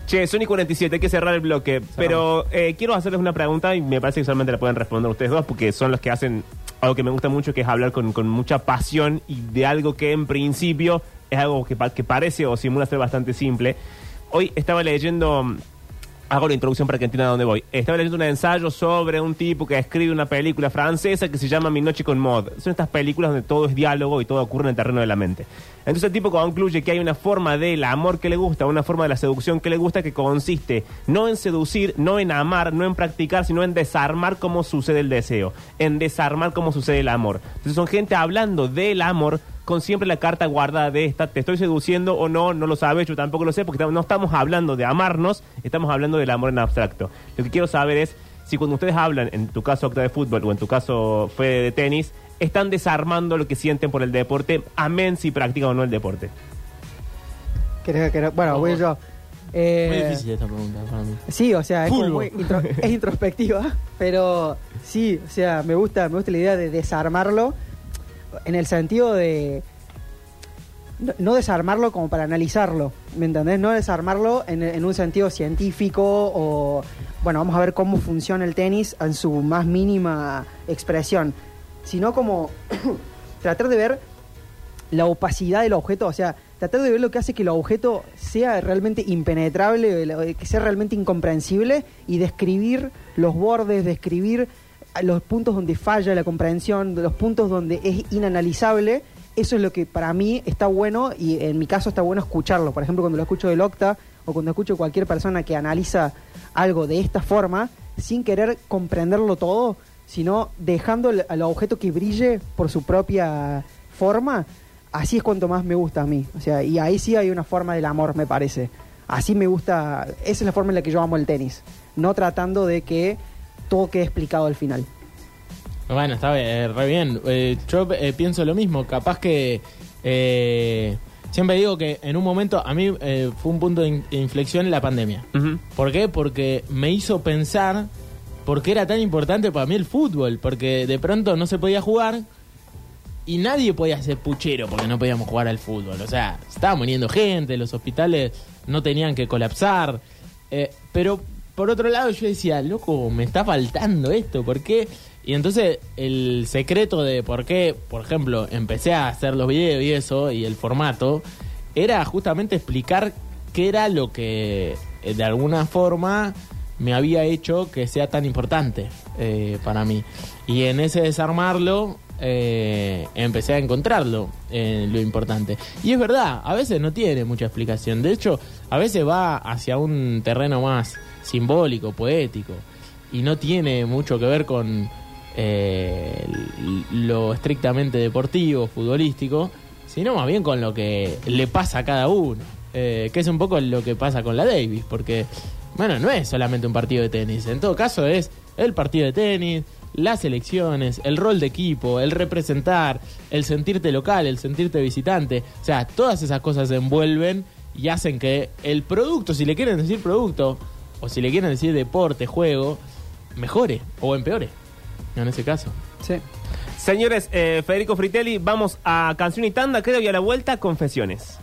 Che, 0.05 0.27
Sony 0.27 0.45
47, 0.45 0.95
hay 0.95 0.99
que 0.99 1.09
cerrar 1.09 1.33
el 1.33 1.41
bloque. 1.41 1.81
Pero 1.95 2.45
eh, 2.51 2.75
quiero 2.77 2.93
hacerles 2.93 3.19
una 3.19 3.33
pregunta 3.33 3.75
y 3.75 3.81
me 3.81 3.99
parece 3.99 4.21
que 4.21 4.25
solamente 4.25 4.51
la 4.51 4.59
pueden 4.59 4.75
responder 4.75 5.09
ustedes 5.09 5.31
dos 5.31 5.45
porque 5.45 5.71
son 5.71 5.89
los 5.91 5.99
que 5.99 6.11
hacen 6.11 6.43
algo 6.81 6.93
que 6.93 7.01
me 7.03 7.09
gusta 7.09 7.27
mucho, 7.29 7.53
que 7.53 7.61
es 7.61 7.67
hablar 7.67 7.91
con, 7.91 8.13
con 8.13 8.27
mucha 8.29 8.59
pasión 8.59 9.21
y 9.27 9.41
de 9.51 9.65
algo 9.65 9.95
que 9.95 10.11
en 10.11 10.27
principio 10.27 11.01
es 11.31 11.39
algo 11.39 11.65
que, 11.65 11.75
pa- 11.75 11.89
que 11.89 12.03
parece 12.03 12.45
o 12.45 12.55
simula 12.55 12.85
ser 12.85 12.99
bastante 12.99 13.33
simple. 13.33 13.75
Hoy 14.29 14.51
estaba 14.55 14.83
leyendo 14.83 15.55
Hago 16.27 16.47
la 16.47 16.55
introducción 16.55 16.87
para 16.87 16.97
que 16.97 17.05
entiendan 17.05 17.27
a 17.27 17.31
dónde 17.31 17.45
voy. 17.45 17.63
Estaba 17.71 17.97
leyendo 17.99 18.15
un 18.15 18.23
ensayo 18.23 18.71
sobre 18.71 19.21
un 19.21 19.35
tipo 19.35 19.67
que 19.67 19.77
escribe 19.77 20.11
una 20.11 20.25
película 20.25 20.71
francesa 20.71 21.29
que 21.29 21.37
se 21.37 21.47
llama 21.47 21.69
Mi 21.69 21.81
Noche 21.81 22.03
con 22.03 22.17
Mod. 22.17 22.47
Son 22.57 22.71
estas 22.71 22.87
películas 22.87 23.29
donde 23.29 23.47
todo 23.47 23.67
es 23.67 23.75
diálogo 23.75 24.19
y 24.21 24.25
todo 24.25 24.41
ocurre 24.41 24.63
en 24.63 24.69
el 24.69 24.75
terreno 24.75 25.01
de 25.01 25.05
la 25.05 25.15
mente. 25.15 25.45
Entonces 25.81 26.03
el 26.05 26.11
tipo 26.11 26.31
concluye 26.31 26.81
que 26.81 26.89
hay 26.89 26.97
una 26.97 27.13
forma 27.13 27.59
del 27.59 27.83
amor 27.83 28.19
que 28.19 28.29
le 28.29 28.37
gusta, 28.37 28.65
una 28.65 28.81
forma 28.81 29.03
de 29.03 29.09
la 29.09 29.17
seducción 29.17 29.59
que 29.59 29.69
le 29.69 29.77
gusta 29.77 30.01
que 30.01 30.13
consiste 30.13 30.83
no 31.05 31.27
en 31.27 31.37
seducir, 31.37 31.93
no 31.97 32.19
en 32.19 32.31
amar, 32.31 32.73
no 32.73 32.85
en 32.85 32.95
practicar, 32.95 33.45
sino 33.45 33.61
en 33.61 33.75
desarmar 33.75 34.37
cómo 34.37 34.63
sucede 34.63 35.01
el 35.01 35.09
deseo, 35.09 35.53
en 35.77 35.99
desarmar 35.99 36.53
cómo 36.53 36.71
sucede 36.71 37.01
el 37.01 37.09
amor. 37.09 37.39
Entonces 37.49 37.75
son 37.75 37.85
gente 37.85 38.15
hablando 38.15 38.67
del 38.67 39.03
amor 39.03 39.39
con 39.65 39.81
siempre 39.81 40.07
la 40.07 40.17
carta 40.17 40.45
guardada 40.45 40.91
de 40.91 41.05
esta, 41.05 41.27
te 41.27 41.39
estoy 41.39 41.57
seduciendo 41.57 42.15
o 42.15 42.29
no, 42.29 42.53
no 42.53 42.67
lo 42.67 42.75
sabes, 42.75 43.07
yo 43.07 43.15
tampoco 43.15 43.45
lo 43.45 43.51
sé, 43.51 43.65
porque 43.65 43.83
no 43.85 43.99
estamos 43.99 44.33
hablando 44.33 44.75
de 44.75 44.85
amarnos, 44.85 45.43
estamos 45.63 45.91
hablando 45.91 46.17
del 46.17 46.29
amor 46.29 46.49
en 46.49 46.59
abstracto. 46.59 47.09
Lo 47.35 47.43
que 47.43 47.49
quiero 47.49 47.65
saber 47.67 47.97
es 47.97 48.15
si 48.45 48.57
cuando 48.57 48.75
ustedes 48.75 48.95
hablan, 48.95 49.29
en 49.33 49.47
tu 49.47 49.63
caso 49.63 49.87
Octa 49.87 50.01
de 50.01 50.09
fútbol 50.09 50.43
o 50.45 50.51
en 50.51 50.57
tu 50.57 50.67
caso 50.67 51.31
Fede 51.35 51.63
de 51.63 51.71
tenis, 51.71 52.13
están 52.39 52.69
desarmando 52.69 53.37
lo 53.37 53.47
que 53.47 53.55
sienten 53.55 53.89
por 53.89 54.03
el 54.03 54.11
deporte, 54.11 54.61
amén 54.75 55.17
si 55.17 55.31
practican 55.31 55.69
o 55.69 55.73
no 55.73 55.83
el 55.83 55.89
deporte. 55.89 56.29
¿Querés 57.83 58.11
que- 58.11 58.29
bueno, 58.29 58.57
voy 58.59 58.77
yo. 58.77 58.97
Eh, 59.53 59.87
Muy 59.89 60.09
difícil 60.09 60.31
esta 60.31 60.45
pregunta 60.47 60.79
para 60.89 61.03
mí. 61.03 61.15
Sí, 61.29 61.53
o 61.53 61.63
sea, 61.63 61.85
es, 61.87 61.91
muy 61.93 62.27
intro- 62.27 62.61
es 62.81 62.91
introspectiva, 62.91 63.73
pero 63.97 64.57
sí, 64.83 65.19
o 65.25 65.29
sea, 65.29 65.63
me 65.65 65.75
gusta, 65.75 66.09
me 66.09 66.15
gusta 66.15 66.31
la 66.31 66.37
idea 66.39 66.57
de 66.57 66.69
desarmarlo 66.69 67.53
en 68.45 68.55
el 68.55 68.65
sentido 68.65 69.13
de 69.13 69.63
no, 71.19 71.35
desarmarlo 71.35 71.91
como 71.91 72.07
para 72.07 72.23
analizarlo, 72.23 72.93
¿me 73.17 73.25
entendés? 73.25 73.59
No 73.59 73.71
desarmarlo 73.71 74.45
en, 74.47 74.85
un 74.85 74.93
sentido 74.93 75.29
científico 75.29 76.01
o, 76.03 76.83
bueno, 77.23 77.39
vamos 77.39 77.55
a 77.55 77.59
ver 77.59 77.73
cómo 77.73 77.97
funciona 77.97 78.45
el 78.45 78.55
tenis 78.55 78.95
en 79.01 79.13
su 79.13 79.31
más 79.31 79.65
mínima 79.65 80.45
expresión, 80.67 81.33
sino 81.83 82.13
como 82.13 82.49
tratar 83.41 83.67
de 83.67 83.75
ver 83.75 83.99
la 84.91 85.05
opacidad 85.05 85.63
del 85.63 85.73
objeto, 85.73 86.07
o 86.07 86.13
sea, 86.13 86.35
tratar 86.59 86.81
de 86.81 86.91
ver 86.91 87.01
lo 87.01 87.11
que 87.11 87.17
hace 87.17 87.33
que 87.33 87.41
el 87.41 87.49
objeto 87.49 88.05
sea 88.15 88.61
realmente 88.61 89.03
impenetrable, 89.05 90.05
lo- 90.05 90.19
que 90.19 90.45
sea 90.45 90.61
realmente 90.61 90.95
incomprensible 90.95 91.83
y 92.07 92.19
describir 92.19 92.91
los 93.17 93.35
bordes, 93.35 93.83
describir 93.83 94.47
los 95.01 95.21
puntos 95.21 95.55
donde 95.55 95.75
falla 95.75 96.15
la 96.15 96.23
comprensión, 96.23 96.95
los 96.95 97.13
puntos 97.13 97.49
donde 97.49 97.79
es 97.83 98.11
inanalizable. 98.11 99.03
Eso 99.35 99.57
es 99.57 99.61
lo 99.61 99.73
que 99.73 99.85
para 99.85 100.13
mí 100.13 100.41
está 100.45 100.67
bueno 100.67 101.11
y 101.17 101.43
en 101.43 101.59
mi 101.59 101.67
caso 101.67 101.89
está 101.89 102.01
bueno 102.01 102.21
escucharlo. 102.21 102.71
Por 102.71 102.83
ejemplo, 102.83 103.03
cuando 103.03 103.17
lo 103.17 103.23
escucho 103.23 103.49
del 103.49 103.61
Octa 103.61 103.97
o 104.23 104.33
cuando 104.33 104.51
escucho 104.51 104.77
cualquier 104.77 105.05
persona 105.05 105.43
que 105.43 105.55
analiza 105.55 106.13
algo 106.53 106.87
de 106.87 106.99
esta 106.99 107.21
forma, 107.21 107.69
sin 107.97 108.23
querer 108.23 108.57
comprenderlo 108.67 109.35
todo, 109.35 109.75
sino 110.05 110.49
dejando 110.57 111.11
al 111.27 111.41
objeto 111.41 111.77
que 111.77 111.91
brille 111.91 112.39
por 112.55 112.69
su 112.69 112.83
propia 112.83 113.65
forma, 113.97 114.45
así 114.91 115.17
es 115.17 115.23
cuanto 115.23 115.47
más 115.47 115.65
me 115.65 115.75
gusta 115.75 116.01
a 116.01 116.05
mí. 116.05 116.25
O 116.37 116.39
sea, 116.39 116.63
y 116.63 116.79
ahí 116.79 116.99
sí 116.99 117.15
hay 117.15 117.29
una 117.29 117.43
forma 117.43 117.75
del 117.75 117.85
amor, 117.85 118.15
me 118.15 118.25
parece. 118.25 118.69
Así 119.07 119.35
me 119.35 119.47
gusta, 119.47 120.07
esa 120.23 120.31
es 120.31 120.41
la 120.41 120.51
forma 120.51 120.71
en 120.71 120.75
la 120.75 120.81
que 120.81 120.91
yo 120.91 121.01
amo 121.01 121.17
el 121.17 121.25
tenis. 121.25 121.61
No 121.95 122.13
tratando 122.13 122.65
de 122.65 122.81
que 122.81 123.17
todo 123.69 123.89
quede 123.89 124.03
explicado 124.03 124.45
al 124.45 124.55
final. 124.55 124.85
Bueno, 125.87 126.15
está 126.15 126.33
bien, 126.33 126.45
eh, 126.47 126.67
re 126.69 126.87
bien. 126.87 127.21
Eh, 127.25 127.57
yo 127.67 127.87
eh, 127.93 128.13
pienso 128.13 128.43
lo 128.45 128.55
mismo. 128.55 128.85
Capaz 128.87 129.19
que. 129.19 129.61
eh, 130.03 130.97
siempre 131.31 131.55
digo 131.57 131.77
que 131.77 131.99
en 132.01 132.15
un 132.15 132.23
momento. 132.23 132.65
A 132.65 132.73
mí 132.73 132.91
eh, 133.01 133.29
fue 133.41 133.51
un 133.51 133.59
punto 133.59 133.81
de 133.81 133.87
in- 133.89 134.03
de 134.09 134.17
inflexión 134.17 134.69
la 134.71 134.81
pandemia. 134.81 135.23
¿Por 135.75 135.91
qué? 135.91 136.07
Porque 136.09 136.63
me 136.69 136.89
hizo 136.91 137.21
pensar 137.21 137.85
por 138.45 138.61
qué 138.61 138.71
era 138.71 138.87
tan 138.87 138.99
importante 138.99 139.51
para 139.51 139.65
mí 139.65 139.75
el 139.75 139.85
fútbol. 139.85 140.39
Porque 140.41 140.87
de 140.87 140.97
pronto 140.99 141.35
no 141.35 141.45
se 141.45 141.59
podía 141.59 141.81
jugar 141.81 142.21
y 143.27 143.37
nadie 143.39 143.73
podía 143.73 144.01
ser 144.01 144.17
puchero 144.17 144.67
porque 144.67 144.87
no 144.87 144.97
podíamos 144.99 145.27
jugar 145.27 145.47
al 145.47 145.59
fútbol. 145.59 145.99
O 146.01 146.07
sea, 146.07 146.39
estaba 146.49 146.75
muriendo 146.75 147.09
gente, 147.09 147.57
los 147.57 147.73
hospitales 147.73 148.31
no 148.65 148.81
tenían 148.81 149.13
que 149.13 149.27
colapsar. 149.27 149.99
Eh, 150.51 150.69
pero 150.91 151.19
por 151.55 151.69
otro 151.69 151.89
lado 151.89 152.09
yo 152.09 152.27
decía, 152.27 152.61
loco, 152.61 153.09
me 153.09 153.23
está 153.23 153.45
faltando 153.45 154.11
esto, 154.11 154.43
¿por 154.43 154.61
qué? 154.61 154.87
Y 155.23 155.33
entonces 155.33 155.79
el 155.95 156.45
secreto 156.47 157.01
de 157.01 157.23
por 157.23 157.45
qué, 157.45 157.75
por 157.89 158.01
ejemplo, 158.01 158.47
empecé 158.51 158.93
a 158.93 159.07
hacer 159.07 159.35
los 159.35 159.47
videos 159.47 159.81
y 159.81 159.93
eso, 159.93 160.31
y 160.31 160.45
el 160.45 160.55
formato, 160.55 161.23
era 161.73 162.03
justamente 162.05 162.57
explicar 162.57 163.13
qué 163.53 163.69
era 163.69 163.89
lo 163.89 164.11
que 164.11 164.75
eh, 165.01 165.13
de 165.13 165.23
alguna 165.23 165.65
forma 165.65 166.33
me 166.77 166.93
había 166.93 167.23
hecho 167.23 167.71
que 167.71 167.87
sea 167.87 168.09
tan 168.09 168.25
importante 168.25 168.89
eh, 169.17 169.57
para 169.63 169.85
mí. 169.85 170.03
Y 170.45 170.63
en 170.63 170.81
ese 170.81 171.01
desarmarlo 171.01 171.97
eh, 172.19 173.07
empecé 173.15 173.53
a 173.53 173.57
encontrarlo 173.57 174.29
lo 174.51 175.01
importante. 175.01 175.57
Y 175.83 175.93
es 175.93 175.99
verdad, 175.99 176.41
a 176.43 176.53
veces 176.53 176.81
no 176.81 176.91
tiene 176.91 177.23
mucha 177.23 177.45
explicación. 177.45 178.01
De 178.01 178.11
hecho, 178.11 178.39
a 178.69 178.77
veces 178.77 179.07
va 179.07 179.37
hacia 179.37 179.77
un 179.77 180.21
terreno 180.23 180.61
más 180.61 180.95
simbólico, 181.25 181.91
poético. 181.91 182.53
Y 183.11 183.21
no 183.21 183.37
tiene 183.37 183.85
mucho 183.85 184.19
que 184.19 184.25
ver 184.25 184.45
con 184.45 184.89
eh, 185.35 186.25
lo 186.91 187.33
estrictamente 187.33 187.97
deportivo, 187.97 188.67
futbolístico, 188.67 189.51
sino 189.87 190.15
más 190.15 190.27
bien 190.27 190.43
con 190.43 190.61
lo 190.61 190.73
que 190.73 191.17
le 191.25 191.47
pasa 191.47 191.79
a 191.79 191.85
cada 191.85 192.07
uno. 192.07 192.41
Eh, 192.77 193.09
que 193.13 193.21
es 193.21 193.27
un 193.27 193.37
poco 193.37 193.57
lo 193.61 193.83
que 193.85 193.95
pasa 193.95 194.21
con 194.21 194.35
la 194.35 194.45
Davis, 194.45 194.83
porque, 194.89 195.25
bueno, 195.77 195.97
no 195.97 196.11
es 196.11 196.27
solamente 196.27 196.67
un 196.67 196.73
partido 196.73 197.03
de 197.03 197.07
tenis, 197.09 197.45
en 197.47 197.61
todo 197.61 197.73
caso 197.73 198.05
es 198.05 198.29
el 198.57 198.73
partido 198.73 199.05
de 199.05 199.13
tenis, 199.13 199.63
las 199.93 200.25
elecciones, 200.25 200.99
el 201.05 201.15
rol 201.15 201.39
de 201.39 201.45
equipo, 201.45 202.01
el 202.01 202.11
representar, 202.11 202.99
el 203.31 203.45
sentirte 203.45 203.93
local, 203.93 204.27
el 204.27 204.39
sentirte 204.39 204.81
visitante, 204.81 205.41
o 205.61 205.63
sea, 205.63 205.87
todas 205.87 206.21
esas 206.21 206.41
cosas 206.41 206.67
se 206.67 206.75
envuelven 206.75 207.45
y 207.73 207.87
hacen 207.87 208.19
que 208.19 208.49
el 208.63 208.83
producto, 208.83 209.33
si 209.33 209.45
le 209.45 209.55
quieren 209.55 209.77
decir 209.77 209.99
producto, 209.99 210.57
o 210.99 211.09
si 211.09 211.21
le 211.21 211.31
quieren 211.31 211.49
decir 211.49 211.73
deporte, 211.73 212.25
juego, 212.25 212.77
mejore 213.35 213.81
o 214.01 214.15
empeore, 214.15 214.49
en 215.15 215.27
ese 215.27 215.43
caso. 215.43 215.71
Sí. 216.01 216.15
Señores, 216.77 217.29
eh, 217.31 217.63
Federico 217.65 217.95
Fritelli, 217.95 218.37
vamos 218.37 218.77
a 218.83 219.15
canción 219.17 219.45
y 219.45 219.51
tanda, 219.51 219.81
creo, 219.81 219.99
y 219.99 220.07
a 220.07 220.11
la 220.11 220.19
vuelta, 220.19 220.57
confesiones. 220.57 221.39